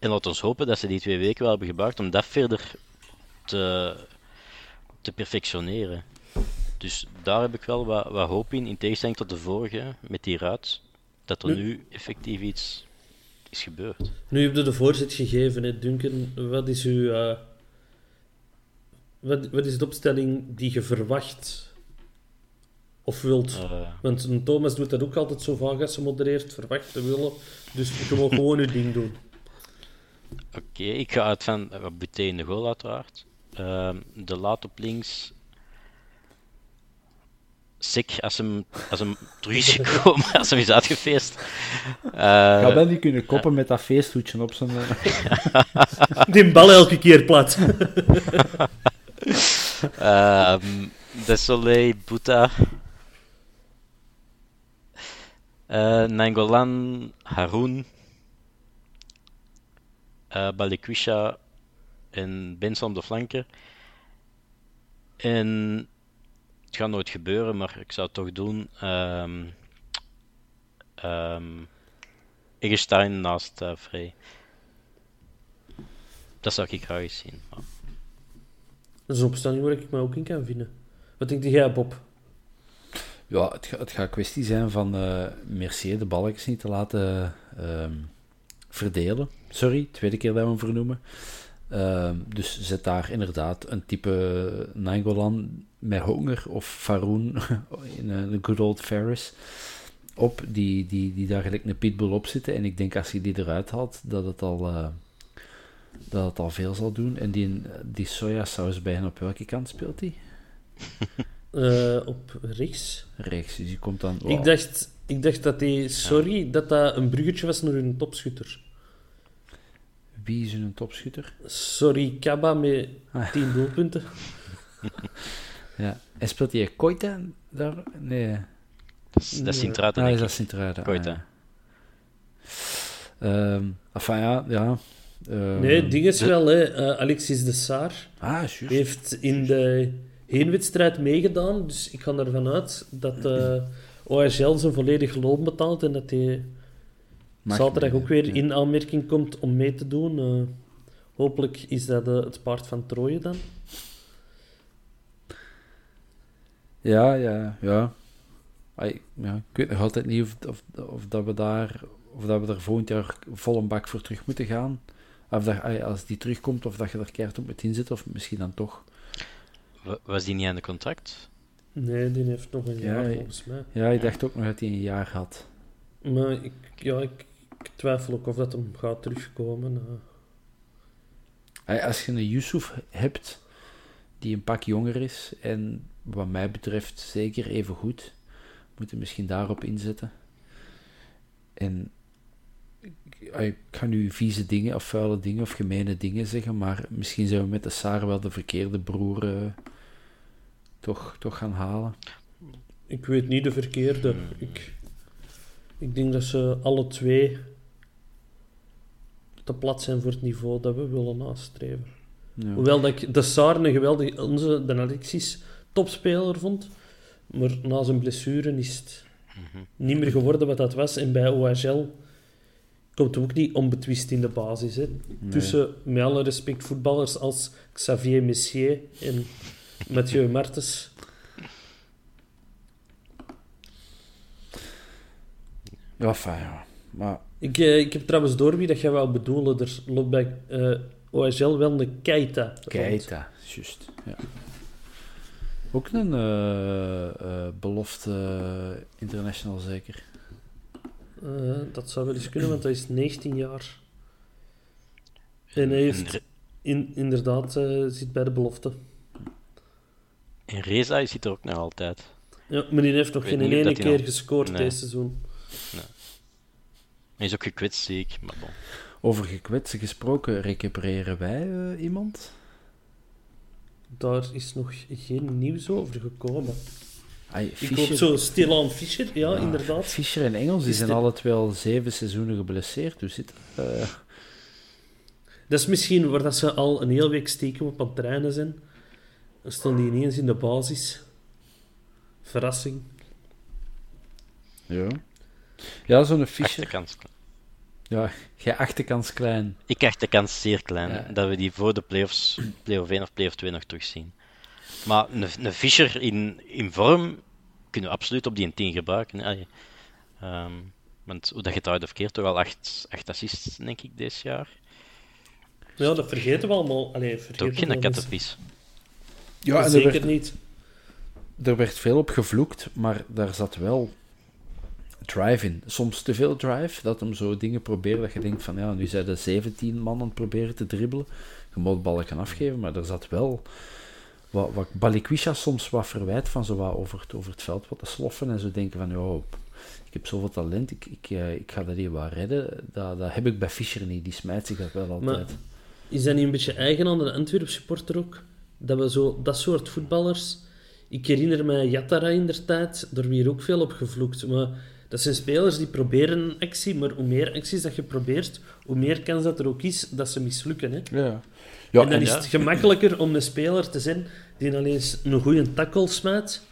En 0.04 0.10
laat 0.10 0.26
ons 0.26 0.40
hopen 0.40 0.66
dat 0.66 0.78
ze 0.78 0.86
die 0.86 1.00
twee 1.00 1.18
weken 1.18 1.40
wel 1.40 1.50
hebben 1.50 1.68
gebruikt 1.68 2.00
om 2.00 2.10
dat 2.10 2.24
verder 2.26 2.70
te, 3.44 3.94
te 5.00 5.12
perfectioneren. 5.12 6.02
Dus 6.78 7.06
daar 7.22 7.40
heb 7.40 7.54
ik 7.54 7.62
wel 7.62 7.86
wat, 7.86 8.08
wat 8.10 8.28
hoop 8.28 8.52
in, 8.52 8.66
in 8.66 8.76
tegenstelling 8.76 9.16
tot 9.16 9.28
de 9.28 9.36
vorige, 9.36 9.94
met 10.00 10.22
die 10.22 10.38
ruit, 10.38 10.80
dat 11.24 11.42
er 11.42 11.48
Nu- 11.48 11.62
nu 11.62 11.86
effectief 11.90 12.40
iets 12.40 12.86
is 13.50 13.62
gebeurd. 13.62 14.10
Nu 14.28 14.42
heb 14.42 14.54
je 14.56 14.62
de 14.62 14.72
voorzet 14.72 15.12
gegeven, 15.12 15.62
hè, 15.62 15.78
Duncan. 15.78 16.32
Wat 16.48 16.68
is 16.68 16.84
uw... 16.84 17.12
eh, 17.12 17.36
wat, 19.20 19.48
wat 19.50 19.66
is 19.66 19.78
de 19.78 19.84
opstelling 19.84 20.44
die 20.56 20.72
je 20.72 20.82
verwacht 20.82 21.72
of 23.02 23.22
wilt? 23.22 23.58
Eh, 23.62 23.88
Want 24.02 24.44
Thomas 24.44 24.74
doet 24.74 24.90
dat 24.90 25.02
ook 25.02 25.16
altijd 25.16 25.42
zo 25.42 25.56
vaak 25.56 25.80
als 25.80 25.94
ze 25.94 26.02
modereert, 26.02 26.54
verwachten, 26.54 27.04
willen. 27.04 27.32
Dus 27.72 28.08
je 28.08 28.14
mag 28.14 28.28
gewoon 28.34 28.60
je 28.60 28.66
ding 28.66 28.92
doen. 28.92 29.14
Oké, 30.56 30.82
ik 30.82 31.12
ga 31.12 31.22
uit 31.22 31.44
van 31.44 31.68
uh, 31.72 31.86
Buté 31.92 32.22
in 32.22 32.36
de 32.36 32.42
goal 32.44 32.66
uiteraard. 32.66 33.26
Ehm, 33.54 33.96
de 34.14 34.36
laat 34.36 34.64
op 34.64 34.78
links. 34.78 35.32
Sick 37.78 38.10
als 38.20 38.36
hem, 38.36 38.64
als 38.90 39.00
hem 39.00 39.16
terug 39.40 39.56
is 39.56 39.68
gekomen, 39.80 40.24
als 40.32 40.50
hem 40.50 40.58
is 40.58 40.70
uitgefeest. 40.70 41.44
Eh, 42.04 42.12
Ga 42.20 42.74
wel 42.74 42.86
niet 42.86 43.00
kunnen 43.00 43.26
koppen 43.26 43.54
met 43.54 43.68
dat 43.68 43.80
feesthoedje 43.80 44.42
op 44.42 44.54
zijn... 44.54 44.70
eh, 44.70 46.24
Die 46.34 46.52
bal 46.52 46.72
elke 46.72 46.98
keer 46.98 47.24
plat. 47.24 47.58
ehm, 49.98 50.88
Desolé, 51.26 51.92
Buta. 52.04 52.50
Eh 55.66 56.04
Nangolan, 56.04 57.12
Haroun. 57.22 57.84
Eh 60.34 60.48
Balikwisha 60.56 61.36
en 62.10 62.58
Benson 62.58 62.88
op 62.88 62.94
de 62.94 63.02
flanken. 63.02 63.46
En 65.16 65.48
het 66.64 66.76
gaat 66.76 66.88
nooit 66.88 67.08
gebeuren, 67.10 67.56
maar 67.56 67.76
ik 67.78 67.92
zou 67.92 68.06
het 68.06 68.14
toch 68.16 68.32
doen. 68.32 68.68
Ehm 68.80 69.44
ehm 70.94 71.44
Eggestein 72.58 73.20
naast 73.20 73.60
Frey. 73.78 74.14
Dat 76.40 76.52
zou 76.52 76.68
ik 76.70 76.84
graag 76.84 77.00
eens 77.00 77.18
zien. 77.18 77.40
maar- 77.50 77.60
Dat 79.06 79.16
is 79.16 79.22
een 79.22 79.28
opstelling 79.28 79.62
waar 79.62 79.72
ik 79.72 79.90
me 79.90 79.98
ook 79.98 80.16
in 80.16 80.22
kan 80.24 80.44
vinden. 80.44 80.70
Wat 81.18 81.28
denkt 81.28 81.44
jij, 81.44 81.72
Bob? 81.72 82.00
Ja, 83.26 83.48
het, 83.48 83.66
ga- 83.66 83.78
het 83.78 83.90
gaat 83.90 84.10
kwestie 84.10 84.44
zijn 84.44 84.70
van 84.70 84.94
eh 84.94 85.26
Mercier 85.46 85.98
de 85.98 86.04
balkjes 86.06 86.46
niet 86.46 86.60
te 86.60 86.68
laten 86.68 87.34
ehm, 87.56 87.92
verdelen. 88.74 89.28
Sorry, 89.48 89.88
tweede 89.90 90.16
keer 90.16 90.32
dat 90.32 90.42
we 90.42 90.48
hem 90.48 90.58
vernoemen. 90.58 91.00
Ehm, 91.68 92.16
dus 92.26 92.60
zet 92.60 92.84
daar 92.84 93.10
inderdaad 93.10 93.70
een 93.70 93.86
type 93.86 94.68
Nangolan 94.72 95.64
met 95.78 96.00
honger 96.00 96.44
of 96.48 96.66
Faroon 96.66 97.38
in 97.98 98.10
een 98.10 98.32
een 98.32 98.38
good 98.42 98.60
old 98.60 98.80
Ferris 98.80 99.32
op, 100.14 100.42
die, 100.48 100.86
die, 100.86 101.14
die 101.14 101.26
daar 101.26 101.42
gelijk 101.42 101.64
een 101.64 101.78
pitbull 101.78 102.10
op 102.10 102.26
zitten. 102.26 102.54
En 102.54 102.64
ik 102.64 102.76
denk 102.76 102.96
als 102.96 103.12
je 103.12 103.20
die 103.20 103.38
eruit 103.38 103.70
haalt, 103.70 104.00
dat 104.02 104.24
het 104.24 104.42
al, 104.42 104.68
eh, 104.68 104.86
dat 106.08 106.24
het 106.24 106.38
al 106.38 106.50
veel 106.50 106.74
zal 106.74 106.92
doen. 106.92 107.16
En 107.16 107.30
die, 107.30 107.62
die 107.82 108.06
sojasaus 108.06 108.82
bij 108.82 108.94
hen 108.94 109.06
op 109.06 109.18
welke 109.18 109.44
kant 109.44 109.68
speelt 109.68 109.98
die? 109.98 110.14
Eh, 111.54 112.00
op 112.04 112.38
rechts. 112.42 113.06
Rechts, 113.16 113.56
dus 113.56 113.66
die 113.66 113.78
komt 113.78 114.00
dan... 114.00 114.18
Ik, 114.26 114.44
dacht, 114.44 114.90
ik 115.06 115.22
dacht 115.22 115.42
dat 115.42 115.58
die... 115.58 115.88
Sorry, 115.88 116.50
dat 116.50 116.68
dat 116.68 116.96
een 116.96 117.08
bruggetje 117.08 117.46
was 117.46 117.62
naar 117.62 117.72
hun 117.72 117.96
topschutter. 117.96 118.60
Wie 120.24 120.44
is 120.46 120.52
een 120.52 120.74
topschutter? 120.74 121.32
Sorry, 121.46 122.16
Kaba 122.20 122.54
met 122.54 122.88
Ah. 123.12 123.32
10 123.32 123.52
doelpunten. 123.52 124.02
Ja. 125.76 125.98
En 126.18 126.28
speelt 126.28 126.52
hij 126.52 126.70
Koita 126.76 127.20
daar? 127.48 127.74
Nee. 127.98 128.36
Dat 129.10 129.22
is, 129.22 129.30
dat 129.42 129.54
is 129.54 129.60
Sint-Truiden, 129.60 130.02
Ah, 130.02 130.08
denk 130.08 130.20
is 130.20 130.22
ik. 130.22 130.28
dat 130.28 130.30
Sint-Truiden? 130.36 130.82
Ah, 130.84 130.88
Koita. 130.88 131.10
ja. 131.10 131.24
Ehm, 133.18 133.64
enfin, 133.92 134.16
ja, 134.16 134.44
ja. 134.48 134.78
Ehm, 135.30 135.60
Nee, 135.60 135.88
ding 135.88 136.06
is 136.06 136.20
wel, 136.20 136.46
hè. 136.46 136.62
eh, 136.62 137.00
Alexis 137.00 137.44
de 137.44 137.52
Saar 137.52 137.92
Ah, 138.18 138.42
heeft 138.44 139.16
in 139.20 139.46
de 139.46 139.92
heenwedstrijd 140.26 140.98
meegedaan. 140.98 141.66
Dus 141.66 141.90
ik 141.90 142.00
ga 142.02 142.12
ervan 142.16 142.48
uit 142.48 142.86
dat 142.90 143.24
eh 143.24 143.62
OHL 144.06 144.54
zijn 144.56 144.72
volledig 144.72 145.14
loon 145.14 145.44
betaalt 145.44 145.82
en 145.82 145.92
dat 145.92 146.10
hij 146.10 146.44
zaterdag 147.44 147.92
mee, 147.92 148.00
ook 148.00 148.08
weer 148.08 148.26
ja. 148.26 148.32
in 148.32 148.52
aanmerking 148.52 149.06
komt 149.06 149.38
om 149.38 149.56
mee 149.56 149.74
te 149.74 149.88
doen. 149.88 150.18
Eh, 150.18 150.42
hopelijk 151.14 151.62
is 151.68 151.86
dat 151.86 152.08
eh, 152.08 152.14
het 152.14 152.42
paard 152.42 152.66
van 152.66 152.86
Troje 152.86 153.18
dan. 153.18 153.36
Ja, 156.80 157.14
ja, 157.14 157.56
ja. 157.60 157.92
Ja. 159.14 159.34
Ik 159.34 159.56
weet 159.56 159.70
nog 159.70 159.80
altijd 159.80 160.06
niet 160.06 160.22
of, 160.22 160.36
of, 160.48 160.62
of, 160.88 161.06
dat 161.08 161.24
we 161.24 161.34
daar, 161.34 161.80
of 162.12 162.24
dat 162.26 162.46
we 162.46 162.52
er 162.52 162.60
volgend 162.60 162.88
jaar 162.88 163.16
vol 163.32 163.58
een 163.58 163.68
bak 163.68 163.88
voor 163.88 164.00
terug 164.00 164.26
moeten 164.26 164.46
gaan. 164.46 164.80
Of 165.28 165.44
dat, 165.44 165.82
als 165.82 166.04
die 166.06 166.16
terugkomt, 166.16 166.66
of 166.66 166.76
dat 166.76 166.90
je 166.90 166.98
er 166.98 167.12
keihard 167.12 167.38
op 167.38 167.46
moet 167.46 167.62
inzetten, 167.62 167.94
of 167.94 168.06
misschien 168.06 168.38
dan 168.38 168.54
toch. 168.54 168.84
Wa- 169.82 169.98
Was 170.02 170.24
die 170.24 170.34
niet 170.34 170.46
aan 170.46 170.54
de 170.54 170.60
contract? 170.60 171.30
Nee, 171.72 172.10
die 172.10 172.24
heeft 172.24 172.50
nog 172.52 172.66
een 172.66 172.78
Ja, 172.78 172.84
jaar 172.84 173.08
ja. 173.08 173.14
volgens 173.14 173.44
mij. 173.44 173.64
Ja, 173.72 173.88
ik 173.88 174.00
dacht 174.02 174.24
ook 174.24 174.34
nog 174.34 174.44
dat 174.44 174.60
hij 174.60 174.68
een 174.68 174.80
jaar 174.80 175.10
had. 175.12 175.46
Maar 176.02 176.30
ik, 176.44 176.52
ja, 176.76 177.00
ik, 177.00 177.24
ik 177.66 177.70
twijfel 177.76 178.14
ook 178.14 178.26
of 178.26 178.36
dat 178.36 178.52
hem 178.52 178.70
gaat 178.76 179.02
terugkomen. 179.02 179.82
eh. 181.64 181.84
Als 181.84 182.06
je 182.06 182.12
een 182.12 182.28
Yusuf 182.28 182.80
hebt 182.90 183.42
die 184.18 184.34
een 184.34 184.44
pak 184.44 184.62
jonger 184.62 184.96
is 184.96 185.32
en 185.40 185.86
wat 186.02 186.28
mij 186.28 186.50
betreft 186.50 187.00
zeker 187.00 187.46
even 187.46 187.74
goed, 187.74 188.12
moet 188.78 188.90
je 188.90 188.96
misschien 188.96 189.26
daarop 189.26 189.64
inzetten. 189.64 190.12
En 191.54 191.90
ik- 193.38 193.56
ga 193.70 193.86
nu 193.86 194.10
vieze 194.10 194.46
dingen 194.46 194.74
of 194.74 194.84
vuile 194.84 195.20
dingen 195.20 195.42
of 195.42 195.50
gemene 195.50 195.96
dingen 195.96 196.26
zeggen, 196.26 196.56
maar 196.58 196.84
misschien 196.88 197.26
zijn 197.26 197.40
we 197.42 197.46
met 197.48 197.62
de 197.62 197.70
Saar 197.70 198.06
wel 198.06 198.20
de 198.20 198.30
verkeerde 198.30 198.78
broer 198.80 199.36
eh, 199.36 199.52
toch, 200.80 201.16
toch 201.18 201.38
gaan 201.38 201.52
halen. 201.52 201.94
Ik 202.86 203.06
weet 203.06 203.28
niet 203.28 203.44
de 203.44 203.52
verkeerde. 203.52 204.14
Ik, 204.38 204.72
ik 205.78 205.94
denk 205.94 206.12
dat 206.12 206.22
ze 206.24 206.58
alle 206.62 206.86
twee 206.86 207.38
te 209.44 209.52
plat 209.52 209.82
zijn 209.82 210.00
voor 210.00 210.10
het 210.10 210.22
niveau 210.22 210.60
dat 210.60 210.74
we 210.74 210.88
willen 210.88 211.16
nastreven. 211.16 211.84
Ja. 212.34 212.54
Hoewel 212.54 212.80
dat 212.80 212.90
ik 212.90 213.14
de 213.14 213.22
Saar 213.22 213.56
een 213.56 213.72
geweldige, 213.72 214.22
onze, 214.22 214.64
de 214.64 214.74
Alexis, 214.74 215.38
topspeler 215.72 216.38
vond. 216.38 216.68
Maar 217.26 217.50
na 217.62 217.82
zijn 217.82 217.98
blessure 217.98 218.56
is 218.56 218.76
het 218.76 219.04
niet 219.76 219.98
meer 219.98 220.10
geworden 220.10 220.46
wat 220.46 220.56
dat 220.56 220.74
was. 220.74 220.96
En 220.96 221.12
bij 221.12 221.28
OHL 221.28 221.86
komt 222.94 223.16
ook 223.16 223.34
niet 223.34 223.54
onbetwist 223.54 224.10
in 224.10 224.20
de 224.20 224.28
basis. 224.28 224.76
Hè. 224.76 224.88
Tussen, 225.30 225.74
met 225.82 226.02
alle 226.02 226.22
respect, 226.22 226.64
voetballers 226.64 227.18
als 227.18 227.50
Xavier 227.72 228.22
Messier 228.22 228.80
en 229.00 229.26
Mathieu 229.88 230.28
Martens. 230.28 230.90
Ja, 235.96 236.14
fijn, 236.14 236.40
ja. 236.40 236.64
Maar 236.90 237.20
Ik, 237.44 237.58
eh, 237.58 237.78
ik 237.78 237.92
heb 237.92 238.06
trouwens 238.06 238.36
door 238.36 238.56
wie 238.56 238.66
dat 238.66 238.80
jij 238.80 238.90
wou 238.90 239.08
bedoelen. 239.10 239.58
Er 239.58 239.78
loopt 239.86 240.10
bij 240.10 240.36
eh 240.48 240.74
OHL 241.10 241.56
wel 241.58 241.80
een 241.80 241.98
Keita. 242.02 242.52
Keita, 242.64 243.28
juist. 243.54 243.84
Ja. 244.04 244.16
Ook 245.72 245.88
een 245.92 246.14
eh, 246.14 247.48
belofte 247.60 248.86
international 248.98 249.58
zeker. 249.58 250.02
Eh, 251.22 251.28
dat 251.72 251.90
zou 251.90 252.06
wel 252.06 252.14
eens 252.14 252.28
kunnen, 252.28 252.50
want 252.50 252.62
hij 252.62 252.72
is 252.72 252.88
19 252.88 253.36
jaar. 253.36 253.78
En 255.54 255.70
hij 255.70 255.80
heeft 255.80 256.20
in, 256.62 256.92
inderdaad 256.94 257.56
eh, 257.56 257.84
zit 257.88 258.12
bij 258.12 258.24
de 258.24 258.30
belofte. 258.30 258.72
en 260.44 260.60
Reza 260.60 260.98
is 260.98 261.14
er 261.20 261.30
ook 261.30 261.44
nog 261.44 261.56
altijd. 261.56 262.04
Ja, 262.48 262.64
maar 262.70 262.82
die 262.82 262.92
heeft 262.92 263.14
nog 263.14 263.28
geen 263.28 263.40
ene 263.40 263.72
keer 263.72 263.90
nog- 263.96 264.04
gescoord 264.04 264.48
Nee. 264.50 264.62
deze 264.62 264.76
seizoen. 264.78 265.22
Hij 267.16 267.26
is 267.26 267.32
ook 267.34 267.42
gekwetst, 267.42 267.84
zie 267.84 267.98
ik. 268.00 268.18
Maar 268.20 268.34
bon. 268.40 268.48
Over 269.00 269.24
gekwetsen 269.24 269.78
gesproken, 269.78 270.40
recupereren 270.40 271.18
wij 271.18 271.50
eh, 271.72 271.82
iemand? 271.82 272.32
Daar 273.98 274.24
is 274.32 274.54
nog 274.54 274.72
geen 274.90 275.38
nieuws 275.38 275.68
over 275.68 276.00
gekomen. 276.00 276.54
Ai, 277.30 277.52
Ik 277.58 277.76
hoop 277.76 277.86
zo 277.96 278.16
stilaan 278.16 278.70
Fischer, 278.70 279.06
ja, 279.14 279.30
Ja, 279.32 279.38
inderdaad. 279.40 279.84
Fischer 279.86 280.24
en 280.24 280.34
Engels 280.34 280.62
die 280.62 280.70
Is 280.70 280.76
zijn 280.76 280.88
de- 280.88 280.94
alle 280.94 281.12
twee 281.12 281.32
al 281.32 281.50
zeven 281.50 281.92
seizoenen 281.92 282.36
geblesseerd. 282.36 283.00
Hoe 283.00 283.08
zit? 283.08 283.32
Eh, 283.54 283.88
Dat 285.48 285.60
is 285.60 285.66
misschien 285.66 286.10
waar 286.10 286.22
dat 286.22 286.36
ze 286.36 286.52
al 286.52 286.82
een 286.82 286.90
hele 286.90 287.08
week 287.08 287.28
stiekem 287.28 287.66
op 287.66 287.80
aan 287.80 287.86
het 287.86 287.96
trainen 287.96 288.32
zijn. 288.32 288.54
Dan 289.42 289.52
stonden 289.52 289.84
die 289.84 289.92
ineens 289.92 290.18
in 290.18 290.26
de 290.26 290.34
basis. 290.34 291.00
Verrassing. 292.22 292.82
ja. 294.66 294.86
Ja, 295.86 296.04
zo'n 296.04 296.26
Fischer. 296.26 296.44
Achterkans. 296.64 296.96
Ja, 297.88 298.10
jij 298.36 298.56
acht 298.56 298.76
de 298.76 298.82
kans 298.82 299.12
klein. 299.12 299.56
Ik 299.66 299.84
acht 299.84 300.00
de 300.00 300.06
kans 300.06 300.40
zeer 300.40 300.62
klein 300.62 300.90
Ja. 300.90 301.06
dat 301.12 301.28
we 301.28 301.36
die 301.36 301.52
voor 301.52 301.74
de 301.74 301.80
playoffs, 301.80 302.38
play-off 302.62 302.90
1 302.90 303.02
of 303.02 303.12
play-off 303.12 303.36
2 303.36 303.50
nog 303.50 303.64
terugzien. 303.64 304.12
Maar 304.84 305.06
een, 305.12 305.26
een 305.40 305.52
Fischer 305.52 306.02
in, 306.02 306.40
in 306.46 306.72
vorm 306.72 307.20
kunnen 307.70 307.90
we 307.90 307.96
absoluut 307.96 308.26
op 308.26 308.36
die 308.36 308.54
10 308.54 308.72
gebruiken. 308.72 309.20
Allee. 309.20 309.46
Ehm, 310.20 310.52
want 311.04 311.30
hoe 311.32 311.42
dat 311.42 311.52
je 311.52 311.58
het 311.58 311.68
uit 311.68 311.82
of 311.82 311.92
keert, 311.92 312.12
toch 312.12 312.24
al 312.24 312.38
8 312.38 312.88
assists, 313.08 313.56
denk 313.56 313.80
ik, 313.80 313.90
dit 313.94 314.20
jaar. 314.20 314.48
Ja, 315.76 315.94
dat 315.94 316.08
vergeten 316.08 316.48
we 316.48 316.54
allemaal. 316.54 316.94
Allee, 316.94 317.18
vergeten 317.18 317.46
ook 317.46 317.56
geen 317.56 317.80
kattenpies. 317.80 318.38
Ja, 319.40 319.56
en 319.58 319.64
er 319.64 319.70
Zeker 319.70 319.92
werd, 319.92 320.04
niet. 320.04 320.32
er 321.42 321.56
werd 321.56 321.78
veel 321.78 321.98
op 321.98 322.10
gevloekt, 322.10 322.68
maar 322.72 323.04
daar 323.06 323.34
zat 323.34 323.56
wel 323.56 323.92
drive 325.04 325.46
in. 325.46 325.62
Soms 325.66 326.02
te 326.02 326.14
veel 326.14 326.36
drive, 326.36 326.82
dat 326.82 327.00
hem 327.00 327.14
zo 327.14 327.36
dingen 327.36 327.62
probeert 327.62 328.00
dat 328.00 328.12
je 328.12 328.20
denkt 328.20 328.42
van 328.42 328.56
ja, 328.56 328.72
nu 328.72 328.86
zijn 328.86 329.08
er 329.08 329.16
17 329.16 329.80
man 329.80 330.00
aan 330.00 330.06
het 330.06 330.14
proberen 330.14 330.54
te 330.54 330.66
dribbelen. 330.66 331.06
Je 331.54 331.60
moet 331.60 331.82
ballen 331.82 332.06
gaan 332.06 332.18
afgeven, 332.18 332.60
maar 332.60 332.76
er 332.76 332.84
zat 332.84 333.08
wel 333.08 333.42
wat, 334.30 334.50
wat 334.54 334.68
Balikwisha 334.72 335.34
soms 335.34 335.70
wat 335.70 335.86
verwijt 335.86 336.28
van 336.28 336.44
zo 336.44 336.56
wat 336.56 336.74
over 336.74 337.00
het, 337.00 337.14
over 337.14 337.30
het 337.30 337.42
veld 337.42 337.68
wat 337.68 337.78
te 337.78 337.86
sloffen 337.86 338.30
en 338.30 338.38
zo 338.38 338.50
denken 338.50 338.80
van 338.80 338.90
ja, 338.90 339.20
ik 339.86 339.92
heb 339.92 340.06
zoveel 340.06 340.30
talent, 340.30 340.70
ik, 340.70 340.86
ik, 340.86 341.10
eh, 341.10 341.34
ik 341.34 341.52
ga 341.52 341.64
dat 341.64 341.76
hier 341.76 341.92
wel 341.92 342.08
redden. 342.08 342.48
Dat, 342.72 342.98
dat 342.98 343.14
heb 343.14 343.26
ik 343.26 343.38
bij 343.38 343.50
Fischer 343.50 343.86
niet, 343.86 344.04
die 344.04 344.12
smijt 344.12 344.46
zich 344.46 344.58
dat 344.58 344.72
wel 344.72 344.90
altijd. 344.90 345.36
Is 345.88 346.02
dat 346.02 346.14
niet 346.14 346.24
een 346.24 346.30
beetje 346.30 346.52
eigen 346.52 346.86
aan 346.86 346.98
de 346.98 347.12
Antwerp 347.12 347.48
supporter 347.48 347.98
ook? 347.98 348.22
Dat 348.58 348.78
we 348.78 348.90
zo, 348.90 349.20
dat 349.22 349.38
soort 349.38 349.68
voetballers... 349.68 350.38
Ik 350.88 351.06
herinner 351.06 351.44
mij 351.44 351.68
Yattara 351.68 352.08
in 352.08 352.26
der 352.26 352.44
tijd, 352.44 352.88
door 352.90 353.08
wie 353.08 353.22
er 353.22 353.30
ook 353.30 353.42
veel 353.42 353.60
op 353.60 353.72
gevloekt. 353.72 354.26
Maar 354.26 354.48
dat 354.94 355.02
zijn 355.02 355.14
spelers 355.14 355.56
die 355.56 355.66
proberen 355.66 356.18
een 356.18 356.36
actie, 356.38 356.74
maar 356.74 356.90
hoe 356.90 357.04
meer 357.04 357.32
acties 357.32 357.62
dat 357.62 357.74
je 357.74 357.82
probeert, 357.82 358.40
hoe 358.64 358.76
meer 358.76 359.02
kans 359.02 359.24
dat 359.24 359.38
er 359.38 359.48
ook 359.48 359.62
is 359.62 359.88
dat 359.90 360.08
ze 360.08 360.20
mislukken. 360.20 360.72
Hè? 360.72 360.80
Ja. 360.90 361.20
Ja, 361.70 361.80
en 361.80 361.88
dan 361.88 361.90
en 361.90 362.00
is 362.00 362.08
ja. 362.08 362.14
het 362.14 362.24
gemakkelijker 362.24 362.98
om 362.98 363.14
een 363.14 363.22
speler 363.22 363.70
te 363.70 363.80
zijn 363.80 364.06
die 364.38 364.56
alleen 364.56 364.72
eens 364.72 364.98
een 365.04 365.20
goede 365.20 365.52
tackle 365.52 365.88
smijt. 365.88 366.42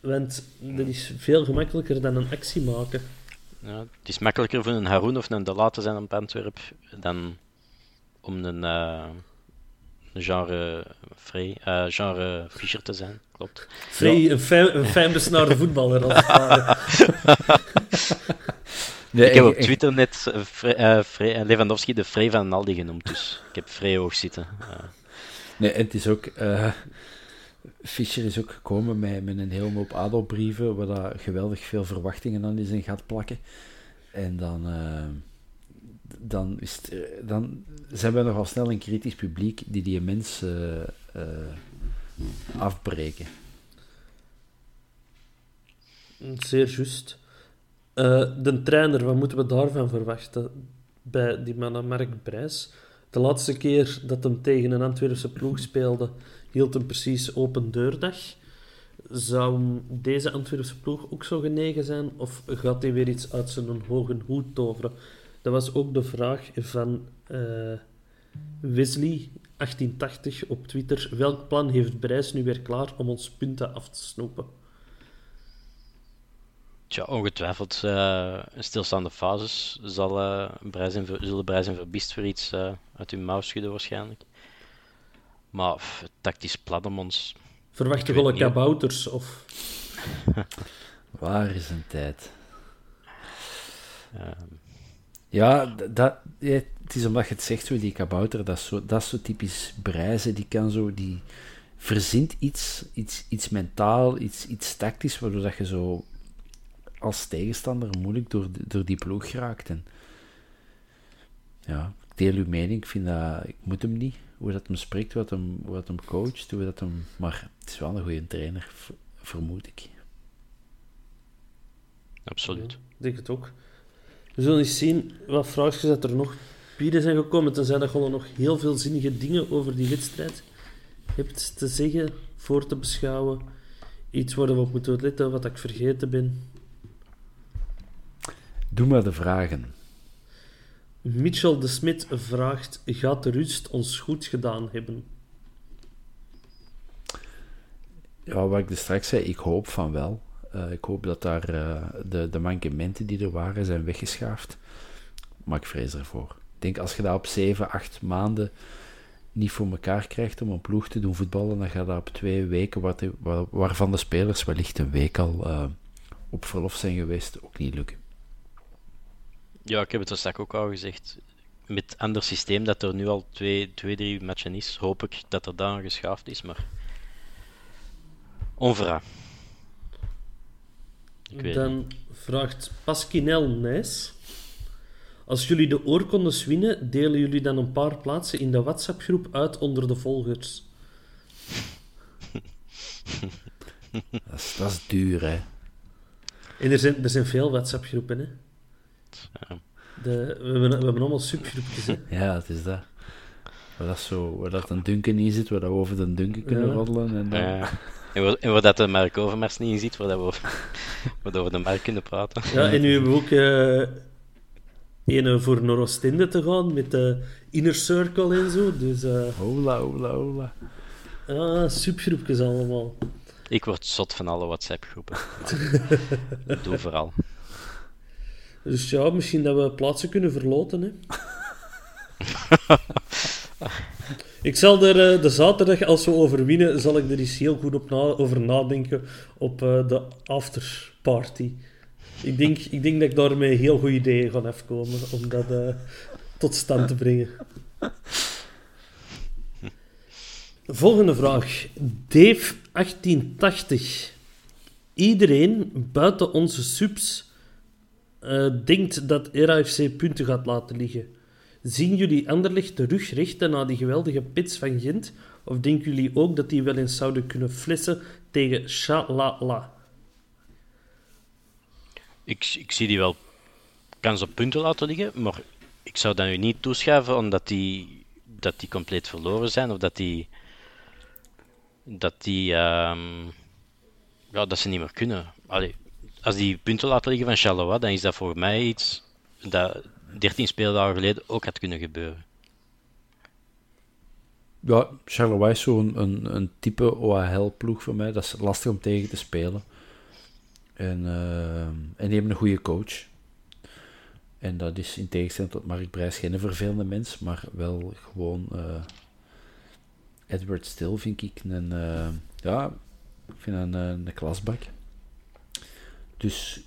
Want 0.00 0.42
dat 0.58 0.86
is 0.86 1.12
veel 1.16 1.44
gemakkelijker 1.44 2.00
dan 2.00 2.16
een 2.16 2.30
actie 2.30 2.62
maken. 2.62 3.02
Ja, 3.58 3.78
het 3.78 4.08
is 4.08 4.18
makkelijker 4.18 4.62
voor 4.62 4.72
een 4.72 4.86
Haroon 4.86 5.16
of 5.16 5.30
een 5.30 5.44
De 5.44 5.68
te 5.72 5.82
zijn 5.82 5.96
op 5.96 6.14
Antwerp 6.14 6.58
dan 7.00 7.36
om 8.20 8.44
een, 8.44 8.64
eh, 8.64 9.08
een 10.12 10.22
genre, 10.22 10.86
Frey, 11.16 11.56
eh, 11.64 11.84
genre 11.88 12.46
Fischer 12.48 12.82
te 12.82 12.92
zijn. 12.92 13.20
Klopt. 13.40 13.66
Vrij, 13.90 14.30
een, 14.30 14.38
fijn, 14.40 14.76
een 14.76 14.84
fijn 14.86 15.12
besnaarde 15.12 15.56
voetballer 15.56 16.12
als. 16.14 16.24
Nee, 19.10 19.28
ik 19.28 19.34
heb 19.34 19.44
op 19.44 19.54
Twitter 19.54 19.92
net 19.92 20.26
eh, 20.32 20.40
Fre- 20.40 20.72
eh, 20.72 21.02
Frey- 21.02 21.34
eh, 21.34 21.44
Lewandowski 21.44 21.92
de 21.92 22.04
Frey 22.04 22.30
van 22.30 22.48
Naldi 22.48 22.74
genoemd, 22.74 23.06
dus 23.06 23.42
ik 23.48 23.54
heb 23.54 23.68
Frey 23.68 23.96
hoog 23.96 24.14
zitten. 24.14 24.46
Eh, 24.60 24.68
Nee, 25.56 25.72
en 25.72 25.84
het 25.84 25.94
is 25.94 26.06
ook... 26.06 26.26
eh, 26.26 26.72
Fischer 27.82 28.24
is 28.24 28.38
ook 28.38 28.50
gekomen 28.50 28.98
met, 28.98 29.24
met 29.24 29.38
een 29.38 29.50
hele 29.50 29.72
hoop 29.72 29.92
adelbrieven, 29.92 30.74
waar 30.76 30.86
daar 30.86 31.12
geweldig 31.18 31.60
veel 31.60 31.84
verwachtingen 31.84 32.44
aan 32.44 32.58
is 32.58 32.70
en 32.70 32.82
gaat 32.82 33.06
plakken. 33.06 33.38
En 34.10 34.36
dan, 34.36 34.66
eh, 34.68 35.04
dan, 36.18 36.56
is 36.60 36.76
het, 36.76 36.88
eh, 36.92 36.98
dan 37.22 37.64
zijn 37.92 38.12
we 38.12 38.22
nogal 38.22 38.44
snel 38.44 38.70
een 38.70 38.78
kritisch 38.78 39.14
publiek 39.14 39.62
die 39.66 39.82
die 39.82 40.00
mensen 40.00 40.86
eh, 41.12 41.22
eh, 41.22 41.28
afbreken. 42.58 43.26
Zeer 46.38 46.68
juist. 46.76 47.18
Eh, 47.94 48.30
de 48.42 48.62
trainer, 48.62 49.04
wat 49.04 49.14
moeten 49.14 49.38
we 49.38 49.46
daarvan 49.46 49.88
verwachten? 49.88 50.50
Bij 51.02 51.44
die 51.44 51.54
man 51.54 51.86
Mark 51.86 52.22
Brijs. 52.22 52.70
De 53.10 53.20
laatste 53.20 53.56
keer 53.56 54.00
dat 54.06 54.24
hem 54.24 54.42
tegen 54.42 54.70
een 54.70 54.82
Antwerpse 54.82 55.32
ploeg 55.32 55.58
speelde, 55.58 56.10
hield 56.50 56.74
hem 56.74 56.86
precies 56.86 57.34
open 57.34 57.70
deurdag. 57.70 58.16
Zou 59.10 59.80
deze 59.88 60.30
Antwerpse 60.30 60.80
ploeg 60.80 61.06
ook 61.10 61.24
zo 61.24 61.40
genegen 61.40 61.84
zijn? 61.84 62.10
Of 62.16 62.42
gaat 62.46 62.82
hij 62.82 62.92
weer 62.92 63.08
iets 63.08 63.32
uit 63.32 63.50
zijn 63.50 63.82
hoge 63.86 64.16
hoed 64.26 64.54
toveren? 64.54 64.92
Dat 65.42 65.52
was 65.52 65.74
ook 65.74 65.94
de 65.94 66.02
vraag 66.02 66.50
van 66.56 67.06
eh, 67.26 67.72
Wesley, 68.60 69.30
1880, 69.56 70.44
op 70.46 70.66
Twitter. 70.66 71.08
Welk 71.16 71.48
plan 71.48 71.68
heeft 71.68 72.00
Brijs 72.00 72.32
nu 72.32 72.44
weer 72.44 72.60
klaar 72.60 72.92
om 72.96 73.08
ons 73.08 73.30
punten 73.30 73.74
af 73.74 73.88
te 73.88 73.98
snoepen? 74.04 74.46
Tja, 76.86 77.04
ongetwijfeld 77.04 77.80
eh, 77.84 78.42
stilstaande 78.58 79.10
fases 79.10 79.78
zal, 79.82 80.20
eh 80.20 80.50
Brijs 80.70 80.94
en 80.94 81.06
zullen 81.06 81.44
Brijs 81.44 81.66
en 81.66 81.74
Verbiest 81.74 82.14
voor 82.14 82.26
iets 82.26 82.52
eh, 82.52 82.72
uit 82.96 83.10
hun 83.10 83.24
mouw 83.24 83.40
schudden 83.40 83.70
waarschijnlijk. 83.70 84.22
Maar 85.50 85.74
pff, 85.74 86.04
tactisch 86.20 86.56
plan 86.56 86.84
om 86.84 86.98
ons... 86.98 87.34
Verwacht 87.70 88.00
Ik 88.00 88.06
je 88.06 88.12
weet 88.12 88.22
wel 88.22 88.32
niet. 88.32 88.40
kabouters? 88.42 89.06
Of... 89.06 89.44
Waar 91.10 91.50
is 91.50 91.70
een 91.70 91.84
tijd? 91.86 92.30
eh, 94.12 94.26
Ja, 95.28 95.66
dat, 95.90 96.14
het 96.90 96.98
is 96.98 97.06
omdat 97.06 97.28
je 97.28 97.34
het 97.34 97.42
zegt, 97.42 97.66
zo, 97.66 97.78
die 97.78 97.92
kabouter, 97.92 98.44
dat 98.44 98.56
is 98.56 98.66
zo, 98.66 98.86
dat 98.86 99.02
is 99.02 99.08
zo 99.08 99.20
typisch 99.22 99.74
Breizen, 99.82 100.34
die 100.34 100.46
kan 100.48 100.70
zo, 100.70 100.94
die 100.94 101.20
verzint 101.76 102.36
iets, 102.38 102.84
iets, 102.94 103.24
iets 103.28 103.48
mentaal, 103.48 104.18
iets, 104.18 104.46
iets 104.46 104.76
tactisch, 104.76 105.18
waardoor 105.18 105.42
dat 105.42 105.56
je 105.56 105.66
zo 105.66 106.04
als 106.98 107.26
tegenstander 107.26 107.98
moeilijk 107.98 108.30
door, 108.30 108.46
door 108.52 108.84
die 108.84 108.96
ploeg 108.96 109.30
geraakt. 109.30 109.68
En 109.68 109.84
ja, 111.60 111.92
ik 112.08 112.16
deel 112.16 112.34
uw 112.34 112.48
mening, 112.48 112.82
ik 112.82 112.88
vind 112.88 113.06
dat, 113.06 113.48
ik 113.48 113.56
moet 113.62 113.82
hem 113.82 113.96
niet, 113.96 114.16
hoe 114.38 114.52
dat 114.52 114.66
hem 114.66 114.76
spreekt, 114.76 115.12
hoe 115.12 115.22
dat 115.22 115.30
hem, 115.30 115.58
hoe 115.64 115.74
dat 115.74 115.86
hem 115.86 116.04
coacht, 116.04 116.50
hoe 116.50 116.64
dat 116.64 116.80
hem, 116.80 117.04
maar 117.16 117.50
het 117.58 117.70
is 117.70 117.78
wel 117.78 117.96
een 117.96 118.02
goede 118.02 118.26
trainer, 118.26 118.70
vermoed 119.16 119.66
ik. 119.66 119.88
absoluut. 122.24 122.72
Ik 122.72 122.96
denk 122.96 123.16
het 123.16 123.30
ook. 123.30 123.52
We 124.34 124.42
zullen 124.42 124.58
eens 124.58 124.78
zien 124.78 125.12
wat 125.26 125.46
vraagjes 125.46 125.82
dat 125.82 126.04
er 126.04 126.14
nog 126.14 126.36
bieden 126.80 127.02
zijn 127.02 127.16
gekomen. 127.16 127.52
Tenzij 127.52 127.78
dat 127.78 127.90
gewoon 127.90 128.10
nog 128.10 128.26
heel 128.36 128.58
veel 128.58 128.76
zinnige 128.76 129.18
dingen 129.18 129.50
over 129.50 129.76
die 129.76 129.88
wedstrijd 129.88 130.42
hebt 131.14 131.58
te 131.58 131.66
zeggen, 131.66 132.08
voor 132.36 132.66
te 132.66 132.76
beschouwen. 132.76 133.40
Iets 134.10 134.34
waar 134.34 134.46
we 134.46 134.60
op 134.60 134.72
moeten 134.72 135.00
letten, 135.00 135.30
wat 135.30 135.44
ik 135.44 135.58
vergeten 135.58 136.10
ben. 136.10 136.42
Doe 138.68 138.86
maar 138.86 139.04
de 139.04 139.12
vragen. 139.12 139.64
Mitchell 141.00 141.58
de 141.58 141.66
Smit 141.66 142.06
vraagt: 142.10 142.82
Gaat 142.86 143.22
de 143.22 143.30
rust 143.30 143.68
ons 143.68 143.98
goed 143.98 144.26
gedaan 144.26 144.68
hebben? 144.72 145.04
Ja, 148.24 148.46
wat 148.46 148.58
ik 148.58 148.68
dus 148.68 148.80
straks 148.80 149.08
zei, 149.08 149.22
ik 149.22 149.36
hoop 149.36 149.68
van 149.68 149.92
wel. 149.92 150.22
Eh, 150.52 150.72
ik 150.72 150.84
hoop 150.84 151.02
dat 151.02 151.22
daar 151.22 151.48
eh, 151.48 151.88
de, 152.04 152.30
de 152.30 152.38
mankementen 152.38 153.06
die 153.06 153.24
er 153.24 153.30
waren 153.30 153.64
zijn 153.64 153.84
weggeschaafd. 153.84 154.58
maar 155.44 155.58
ik 155.58 155.66
vrees 155.66 155.94
ervoor. 155.94 156.39
Ik 156.60 156.66
denk 156.66 156.78
als 156.78 156.96
je 156.96 157.02
dat 157.02 157.14
op 157.14 157.26
7, 157.26 157.70
8 157.70 158.02
maanden 158.02 158.50
niet 159.32 159.50
voor 159.50 159.70
elkaar 159.70 160.06
krijgt 160.06 160.42
om 160.42 160.50
een 160.50 160.60
ploeg 160.60 160.88
te 160.88 161.00
doen 161.00 161.14
voetballen, 161.14 161.58
dan 161.58 161.70
gaat 161.70 161.86
dat 161.86 161.98
op 161.98 162.08
twee 162.08 162.44
weken, 162.44 162.80
wat, 162.80 163.02
waar, 163.18 163.44
waarvan 163.50 163.90
de 163.90 163.96
spelers 163.96 164.44
wellicht 164.44 164.78
een 164.78 164.90
week 164.90 165.18
al 165.18 165.46
uh, 165.46 165.64
op 166.30 166.44
verlof 166.44 166.74
zijn 166.74 166.94
geweest, 166.94 167.42
ook 167.42 167.58
niet 167.58 167.74
lukken. 167.74 167.96
Ja, 169.62 169.80
ik 169.80 169.92
heb 169.92 170.00
het 170.00 170.18
straks 170.18 170.38
ook 170.38 170.54
al 170.54 170.68
gezegd. 170.68 171.18
Met 171.66 171.90
het 171.90 171.98
ander 171.98 172.22
systeem 172.22 172.64
dat 172.64 172.82
er 172.82 172.94
nu 172.94 173.06
al 173.06 173.26
twee, 173.30 173.74
twee 173.74 173.96
drie 173.96 174.22
matchen 174.22 174.54
is, 174.54 174.76
hoop 174.76 175.02
ik 175.02 175.22
dat 175.28 175.46
er 175.46 175.56
dan 175.56 175.80
geschaafd 175.80 176.28
is, 176.28 176.42
maar 176.42 176.64
onvera. 178.54 179.02
Dan 181.52 181.92
vraagt 182.12 182.70
Pasquinel 182.84 183.48
Nijs. 183.48 184.12
Als 185.30 185.48
jullie 185.48 185.68
de 185.68 185.86
oorkondes 185.86 186.44
winnen, 186.44 186.90
delen 186.90 187.20
jullie 187.20 187.40
dan 187.40 187.58
een 187.58 187.72
paar 187.72 187.96
plaatsen 187.96 188.40
in 188.40 188.50
de 188.50 188.62
WhatsApp-groep 188.62 189.28
uit 189.30 189.58
onder 189.58 189.88
de 189.88 189.94
volgers? 189.94 190.64
dat, 194.10 194.34
is, 194.34 194.56
dat 194.58 194.70
is 194.70 194.86
duur, 194.86 195.20
hè. 195.20 195.38
En 196.58 196.70
er 196.70 196.78
zijn, 196.78 197.02
er 197.02 197.10
zijn 197.10 197.26
veel 197.26 197.50
WhatsApp-groepen, 197.50 198.18
hè. 198.18 198.26
De, 200.02 200.36
we, 200.40 200.48
hebben, 200.50 200.68
we 200.68 200.84
hebben 200.84 201.00
allemaal 201.00 201.18
subgroepjes, 201.18 201.86
hè. 201.86 201.96
Ja, 202.18 202.34
het 202.34 202.48
is 202.48 202.62
dat. 202.62 202.80
Waar 203.76 203.88
dat, 203.88 203.98
zo, 203.98 204.36
waar 204.36 204.50
dat 204.50 204.70
een 204.70 204.82
Duncan 204.82 205.18
in 205.18 205.32
zit, 205.32 205.48
waar 205.48 205.60
dat 205.60 205.70
we 205.70 205.76
over 205.76 205.96
de 205.96 206.14
Duncan 206.14 206.44
kunnen 206.44 206.66
ja. 206.66 206.72
roddelen. 206.72 207.16
En, 207.16 207.28
dan... 207.30 207.40
ja. 207.40 207.70
en, 208.14 208.22
waar, 208.22 208.34
en 208.34 208.52
waar 208.52 208.62
dat 208.62 208.76
de 208.76 208.86
Mark 208.86 209.18
Overmars 209.18 209.58
niet 209.58 209.72
in 209.72 209.78
zit, 209.78 209.96
waar, 209.96 210.08
dat 210.08 210.18
we 210.18 210.24
over, 210.24 210.42
waar 211.22 211.32
dat 211.32 211.44
we 211.44 211.50
de 211.50 211.58
Mark 211.58 211.82
kunnen 211.82 212.02
praten. 212.02 212.42
Ja, 212.52 212.70
en 212.72 212.80
nu 212.80 212.92
hebben 212.92 213.10
we 213.10 213.16
ook... 213.16 213.30
Uh, 213.30 213.96
ene 215.10 215.38
voor 215.38 215.62
naar 215.62 215.76
Oostende 215.76 216.28
te 216.28 216.42
gaan 216.42 216.72
met 216.72 216.90
de 216.90 217.22
Inner 217.50 217.74
Circle 217.74 218.38
en 218.38 218.50
zo. 218.50 218.72
Dus, 218.78 219.04
uh... 219.04 219.22
Hola, 219.38 219.78
hola, 219.78 220.10
hola. 220.10 220.52
Ah, 221.26 221.68
subgroepjes 221.68 222.40
allemaal. 222.40 222.96
Ik 223.48 223.64
word 223.64 223.86
zot 223.86 224.14
van 224.14 224.28
alle 224.28 224.46
WhatsApp-groepen. 224.46 225.16
Doe 226.62 226.78
vooral. 226.78 227.12
Dus 228.62 228.90
ja, 228.90 229.10
misschien 229.10 229.42
dat 229.42 229.56
we 229.56 229.70
plaatsen 229.70 230.08
kunnen 230.08 230.32
verloten. 230.32 230.82
Hè? 230.82 230.90
ik 234.42 234.56
zal 234.56 234.84
er 234.84 235.14
uh, 235.14 235.22
de 235.22 235.28
zaterdag, 235.28 235.82
als 235.82 236.04
we 236.04 236.14
overwinnen, 236.14 236.80
zal 236.80 236.98
ik 236.98 237.10
er 237.10 237.18
eens 237.18 237.38
heel 237.38 237.56
goed 237.56 237.74
op 237.74 237.90
na 237.90 237.96
over 237.96 238.40
nadenken 238.40 239.02
op 239.38 239.62
uh, 239.62 239.88
de 239.88 240.02
afterparty. 240.24 241.52
Ik 242.22 242.38
denk, 242.38 242.58
ik 242.58 242.82
denk 242.82 243.00
dat 243.00 243.10
ik 243.10 243.16
daarmee 243.16 243.56
heel 243.56 243.78
goede 243.78 243.94
ideeën 243.94 244.30
ga 244.30 244.38
afkomen 244.38 244.98
om 245.10 245.28
dat 245.28 245.50
uh, 245.50 245.68
tot 246.38 246.54
stand 246.54 246.88
te 246.88 246.94
brengen. 246.94 247.28
Volgende 250.66 251.14
vraag. 251.14 251.66
Dave1880. 252.14 253.82
Iedereen 254.94 255.72
buiten 255.92 256.32
onze 256.32 256.62
subs 256.62 257.30
uh, 258.22 258.46
denkt 258.64 259.08
dat 259.08 259.28
RAFC 259.32 259.96
punten 259.96 260.24
gaat 260.24 260.46
laten 260.46 260.76
liggen. 260.76 261.06
Zien 261.62 261.96
jullie 261.96 262.30
Anderlecht 262.30 262.76
de 262.76 262.84
rug 262.84 263.10
rechten 263.10 263.50
na 263.50 263.64
die 263.64 263.76
geweldige 263.76 264.22
pits 264.22 264.58
van 264.58 264.80
Gent? 264.80 265.12
Of 265.44 265.58
denken 265.58 265.94
jullie 265.94 266.10
ook 266.14 266.36
dat 266.36 266.48
die 266.48 266.62
wel 266.62 266.76
eens 266.76 266.96
zouden 266.96 267.26
kunnen 267.26 267.50
flessen 267.50 267.98
tegen 268.30 268.68
Shalala? 268.68 269.72
Ik, 272.30 272.54
ik 272.58 272.72
zie 272.72 272.86
die 272.86 272.98
wel 272.98 273.16
kans 274.00 274.22
op 274.22 274.34
punten 274.34 274.60
laten 274.60 274.86
liggen, 274.86 275.22
maar 275.22 275.40
ik 275.82 275.96
zou 275.96 276.14
dat 276.14 276.26
nu 276.26 276.36
niet 276.36 276.62
toeschuiven 276.62 277.16
omdat 277.16 277.46
die, 277.46 278.04
dat 278.24 278.60
die 278.60 278.68
compleet 278.68 279.08
verloren 279.08 279.50
zijn 279.50 279.70
of 279.70 279.78
dat 279.78 279.96
die, 279.96 280.28
dat 281.82 282.14
die, 282.18 282.52
um, 282.52 283.32
ja, 284.32 284.46
dat 284.46 284.58
ze 284.58 284.68
niet 284.68 284.78
meer 284.78 284.92
kunnen. 284.92 285.32
Als 286.20 286.36
die 286.36 286.56
punten 286.56 286.88
laten 286.88 287.10
liggen 287.10 287.28
van 287.28 287.36
Charleroi, 287.36 287.78
dan 287.78 287.90
is 287.90 288.00
dat 288.00 288.14
voor 288.14 288.38
mij 288.38 288.62
iets 288.62 289.02
dat 289.42 289.82
13 290.18 290.46
speeldagen 290.46 290.94
geleden 290.94 291.22
ook 291.26 291.44
had 291.44 291.58
kunnen 291.58 291.78
gebeuren. 291.78 292.24
Ja, 294.60 294.88
Charleroi 295.04 295.50
is 295.50 295.60
zo'n 295.60 295.92
een, 296.00 296.34
een 296.34 296.50
type 296.58 296.96
OHL-ploeg 296.96 297.82
voor 297.82 297.94
mij. 297.94 298.12
Dat 298.12 298.24
is 298.24 298.34
lastig 298.38 298.70
om 298.70 298.80
tegen 298.80 299.08
te 299.08 299.16
spelen. 299.16 299.62
En, 300.80 301.00
uh, 301.04 301.62
en 301.62 301.86
die 301.96 302.12
hebben 302.12 302.30
een 302.30 302.36
goede 302.36 302.62
coach. 302.62 303.06
En 304.38 304.56
dat 304.56 304.78
is 304.78 304.98
in 304.98 305.08
tegenstelling 305.08 305.52
tot 305.52 305.66
Mark 305.66 305.90
Brijs 305.90 306.18
geen 306.18 306.38
vervelende 306.38 306.84
mens, 306.84 307.18
maar 307.18 307.44
wel 307.52 307.94
gewoon 308.12 308.48
uh, 308.52 308.82
Edward 310.26 310.66
Still 310.66 310.96
vind 310.96 311.22
ik 311.22 311.40
een, 311.44 311.72
uh, 311.72 312.08
ja, 312.36 312.74
ik 313.28 313.34
vind 313.38 313.56
een, 313.56 313.72
een 313.72 314.14
klasbak. 314.14 314.60
Dus 316.16 316.60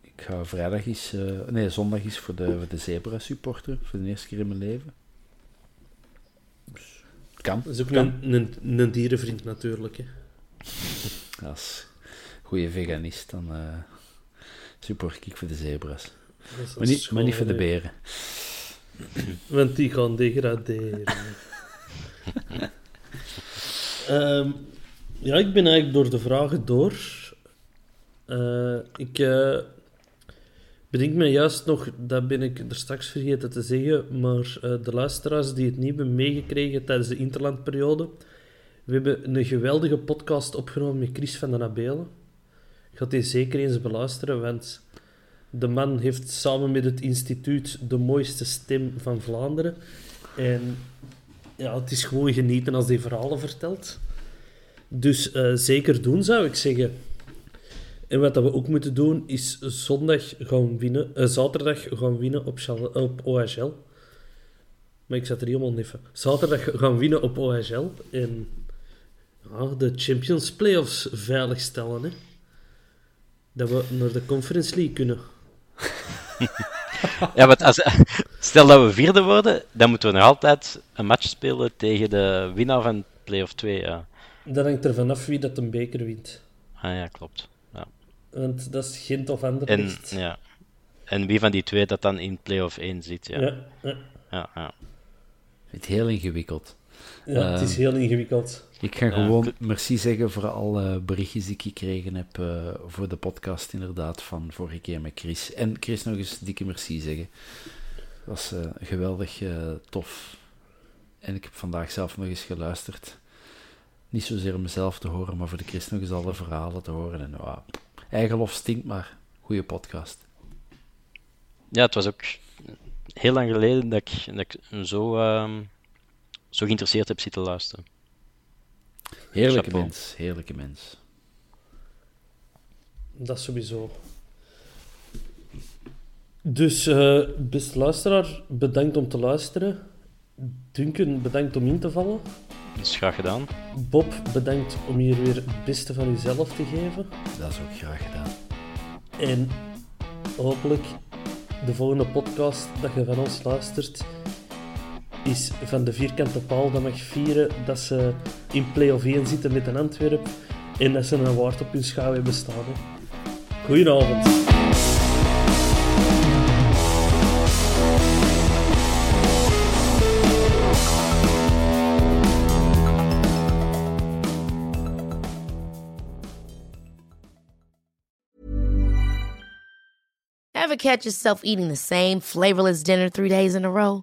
ik 0.00 0.22
ga 0.22 0.44
vrijdag 0.44 0.86
eens, 0.86 1.14
nee, 1.50 1.70
zondag 1.70 2.04
eens 2.04 2.18
voor 2.18 2.34
de, 2.34 2.56
voor 2.58 2.68
de 2.68 2.78
Zebra 2.78 3.18
supporter, 3.18 3.78
voor 3.82 3.98
de 3.98 4.06
eerste 4.06 4.28
keer 4.28 4.38
in 4.38 4.48
mijn 4.48 4.60
leven. 4.60 4.92
Dus, 6.64 7.04
kan. 7.34 7.60
Dat 7.64 7.74
is 7.74 7.80
ook 7.80 7.88
kan. 7.88 8.12
Een, 8.20 8.32
een, 8.32 8.78
een, 8.80 8.90
dierenvriend 8.90 9.44
natuurlijk. 9.44 9.96
Hè. 9.96 10.04
Dat 11.40 11.56
is 11.56 11.87
goede 12.48 12.70
veganist, 12.70 13.30
dan 13.30 13.46
uh, 13.50 13.74
support 14.78 15.26
ik 15.26 15.36
voor 15.36 15.48
de 15.48 15.54
zebra's. 15.54 16.12
Maar 16.78 16.86
niet, 16.86 17.10
maar 17.10 17.22
niet 17.22 17.34
voor 17.34 17.46
de 17.46 17.54
beren. 17.54 17.92
Want 19.46 19.76
die 19.76 19.90
gaan 19.90 20.16
degraderen. 20.16 21.02
um, 24.10 24.54
ja, 25.28 25.36
ik 25.36 25.52
ben 25.52 25.66
eigenlijk 25.66 25.92
door 25.92 26.10
de 26.10 26.18
vragen 26.18 26.64
door. 26.64 26.92
Uh, 28.26 28.78
ik 28.96 29.18
uh, 29.18 29.58
bedenk 30.90 31.14
me 31.14 31.26
juist 31.26 31.66
nog, 31.66 31.90
dat 31.96 32.28
ben 32.28 32.42
ik 32.42 32.58
er 32.58 32.76
straks 32.76 33.08
vergeten 33.08 33.50
te 33.50 33.62
zeggen, 33.62 34.20
maar 34.20 34.58
de 34.60 34.90
luisteraars 34.92 35.54
die 35.54 35.66
het 35.66 35.76
niet 35.76 35.88
hebben 35.88 36.14
meegekregen 36.14 36.84
tijdens 36.84 37.08
de 37.08 37.16
interlandperiode, 37.16 38.08
we 38.84 38.92
hebben 38.92 39.36
een 39.36 39.44
geweldige 39.44 39.98
podcast 39.98 40.54
opgenomen 40.54 40.98
met 40.98 41.10
Chris 41.12 41.38
van 41.38 41.50
den 41.50 41.62
Abelen. 41.62 42.17
Ga 42.98 43.04
die 43.04 43.22
zeker 43.22 43.60
eens 43.60 43.80
beluisteren, 43.80 44.40
want 44.40 44.80
de 45.50 45.68
man 45.68 45.98
heeft 45.98 46.30
samen 46.30 46.70
met 46.70 46.84
het 46.84 47.00
instituut 47.00 47.78
de 47.88 47.96
mooiste 47.96 48.44
stem 48.44 48.92
van 48.96 49.20
Vlaanderen. 49.20 49.74
En 50.36 50.76
ja, 51.56 51.80
het 51.80 51.90
is 51.90 52.04
gewoon 52.04 52.32
genieten 52.32 52.74
als 52.74 52.88
hij 52.88 52.98
verhalen 52.98 53.38
vertelt. 53.38 53.98
Dus 54.88 55.34
uh, 55.34 55.52
zeker 55.54 56.02
doen, 56.02 56.24
zou 56.24 56.46
ik 56.46 56.54
zeggen. 56.54 56.92
En 58.08 58.20
wat 58.20 58.34
we 58.34 58.52
ook 58.52 58.68
moeten 58.68 58.94
doen, 58.94 59.22
is 59.26 59.58
zondag 59.60 60.34
gaan 60.38 60.78
winnen, 60.78 61.10
uh, 61.16 61.26
zaterdag 61.26 61.86
gaan 61.90 62.18
winnen 62.18 62.44
op, 62.44 62.58
op 62.92 63.20
OHL. 63.24 63.72
Maar 65.06 65.18
ik 65.18 65.26
zat 65.26 65.40
er 65.40 65.46
helemaal 65.46 65.72
neffen. 65.72 66.00
Zaterdag 66.12 66.68
gaan 66.74 66.98
winnen 66.98 67.22
op 67.22 67.38
OHL. 67.38 67.92
En 68.10 68.48
de 69.78 69.92
Champions 69.96 70.52
Playoffs 70.52 71.08
veiligstellen, 71.12 72.02
hè 72.02 72.10
dat 73.58 73.68
we 73.68 73.84
naar 73.88 74.12
de 74.12 74.24
Conference 74.24 74.74
League 74.74 74.92
kunnen. 74.92 75.18
ja, 77.34 77.46
want 77.46 77.62
als, 77.62 77.82
stel 78.38 78.66
dat 78.66 78.84
we 78.84 78.92
vierde 78.92 79.22
worden, 79.22 79.62
dan 79.72 79.90
moeten 79.90 80.12
we 80.12 80.18
nog 80.18 80.26
altijd 80.26 80.80
een 80.94 81.06
match 81.06 81.28
spelen 81.28 81.70
tegen 81.76 82.10
de 82.10 82.52
winnaar 82.54 82.82
van 82.82 83.04
Play-off 83.24 83.52
2. 83.52 83.80
Ja. 83.80 84.06
Dat 84.44 84.64
hangt 84.64 84.84
er 84.84 84.94
vanaf 84.94 85.26
wie 85.26 85.38
dat 85.38 85.58
een 85.58 85.70
beker 85.70 86.04
wint. 86.04 86.42
Ah 86.74 86.94
ja, 86.94 87.06
klopt. 87.06 87.48
Ja. 87.74 87.86
Want 88.30 88.72
dat 88.72 88.84
is 88.84 88.98
Gent 88.98 89.30
of 89.30 89.44
Anderlecht. 89.44 90.12
En, 90.12 90.18
ja. 90.18 90.38
en 91.04 91.26
wie 91.26 91.38
van 91.38 91.50
die 91.50 91.62
twee 91.62 91.86
dat 91.86 92.02
dan 92.02 92.18
in 92.18 92.38
Play-off 92.42 92.78
1 92.78 93.02
zit. 93.02 93.28
Ja, 93.28 93.40
ja, 93.40 93.56
ja. 93.82 93.96
ja, 94.30 94.50
ja. 94.54 94.72
Het 95.66 95.82
is 95.82 95.88
heel 95.88 96.08
ingewikkeld. 96.08 96.76
Ja, 97.26 97.50
het 97.50 97.60
is 97.60 97.76
heel 97.76 97.94
ingewikkeld. 97.94 98.67
Ik 98.80 98.96
ga 98.96 99.10
gewoon 99.10 99.52
merci 99.58 99.98
zeggen 99.98 100.30
voor 100.30 100.48
alle 100.48 101.00
berichtjes 101.00 101.44
die 101.44 101.54
ik 101.54 101.62
gekregen 101.62 102.14
heb 102.14 102.38
uh, 102.38 102.74
voor 102.86 103.08
de 103.08 103.16
podcast, 103.16 103.72
inderdaad, 103.72 104.22
van 104.22 104.52
vorige 104.52 104.78
keer 104.78 105.00
met 105.00 105.12
Chris. 105.14 105.54
En 105.54 105.76
Chris 105.80 106.04
nog 106.04 106.16
eens 106.16 106.38
dikke 106.38 106.64
merci 106.64 107.00
zeggen. 107.00 107.28
Dat 108.24 108.24
was 108.24 108.52
uh, 108.52 108.60
geweldig 108.80 109.40
uh, 109.40 109.72
tof. 109.88 110.36
En 111.18 111.34
ik 111.34 111.44
heb 111.44 111.52
vandaag 111.54 111.90
zelf 111.90 112.16
nog 112.16 112.26
eens 112.26 112.42
geluisterd. 112.42 113.18
Niet 114.08 114.24
zozeer 114.24 114.54
om 114.54 114.62
mezelf 114.62 114.98
te 114.98 115.08
horen, 115.08 115.36
maar 115.36 115.48
voor 115.48 115.58
de 115.58 115.64
Chris 115.64 115.88
nog 115.88 116.00
eens 116.00 116.10
alle 116.10 116.34
verhalen 116.34 116.82
te 116.82 116.90
horen. 116.90 117.20
En 117.20 117.36
wow, 117.36 117.58
eigen 118.10 118.36
lof 118.36 118.52
stinkt, 118.52 118.84
maar 118.84 119.16
goede 119.40 119.62
podcast. 119.62 120.26
Ja, 121.68 121.82
het 121.82 121.94
was 121.94 122.06
ook 122.06 122.22
heel 123.12 123.32
lang 123.32 123.50
geleden 123.52 123.88
dat 123.88 124.00
ik, 124.00 124.34
dat 124.34 124.38
ik 124.38 124.56
zo, 124.84 125.12
zo 126.48 126.66
geïnteresseerd 126.66 127.08
heb 127.08 127.20
zitten 127.20 127.42
luisteren. 127.42 127.97
Heerlijke 129.30 129.64
Chapeau. 129.64 129.82
mens, 129.82 130.14
heerlijke 130.16 130.54
mens. 130.54 130.96
Dat 133.12 133.40
sowieso. 133.40 133.90
Dus, 136.40 136.86
eh 136.86 137.20
beste 137.38 137.78
luisteraar, 137.78 138.42
bedankt 138.46 138.96
om 138.96 139.08
te 139.08 139.18
luisteren. 139.18 139.78
Duncan, 140.72 141.22
bedankt 141.22 141.56
om 141.56 141.66
in 141.66 141.78
te 141.78 141.90
vallen. 141.90 142.20
Dat 142.76 142.86
is 142.86 142.96
graag 142.96 143.14
gedaan. 143.14 143.46
Bob, 143.90 144.14
bedankt 144.32 144.76
om 144.88 144.96
hier 144.96 145.22
weer 145.22 145.34
het 145.34 145.64
beste 145.64 145.94
van 145.94 146.10
jezelf 146.10 146.56
te 146.56 146.64
geven. 146.64 147.06
Dat 147.38 147.50
is 147.50 147.58
ook 147.60 147.76
graag 147.76 148.02
gedaan. 148.06 148.30
En 149.20 149.48
hopelijk 150.36 150.84
de 151.66 151.74
volgende 151.74 152.06
podcast 152.06 152.68
dat 152.80 152.94
je 152.94 153.04
van 153.04 153.18
ons 153.18 153.42
luistert 153.42 154.04
is 155.28 155.50
van 155.64 155.84
de 155.84 155.92
vierkante 155.92 156.38
paal 156.38 156.70
dat 156.70 156.82
mag 156.82 157.00
vieren 157.00 157.48
dat 157.66 157.78
ze 157.78 158.12
in 158.52 158.72
play-off 158.72 159.04
1 159.04 159.26
zitten 159.26 159.52
met 159.52 159.66
een 159.66 159.76
Antwerp 159.76 160.28
en 160.78 160.92
dat 160.92 161.06
ze 161.06 161.16
een 161.16 161.26
award 161.26 161.60
op 161.60 161.72
hun 161.72 161.84
schouw 161.84 162.12
hebben 162.12 162.32
staan. 162.32 162.54
Goedenavond. 163.66 164.26
Ever 180.54 180.76
catch 180.76 181.04
yourself 181.04 181.40
eating 181.44 181.68
the 181.68 181.76
same 181.76 182.20
flavorless 182.20 182.82
dinner 182.82 183.08
three 183.08 183.28
days 183.28 183.54
in 183.54 183.64
a 183.64 183.70
row? 183.70 184.02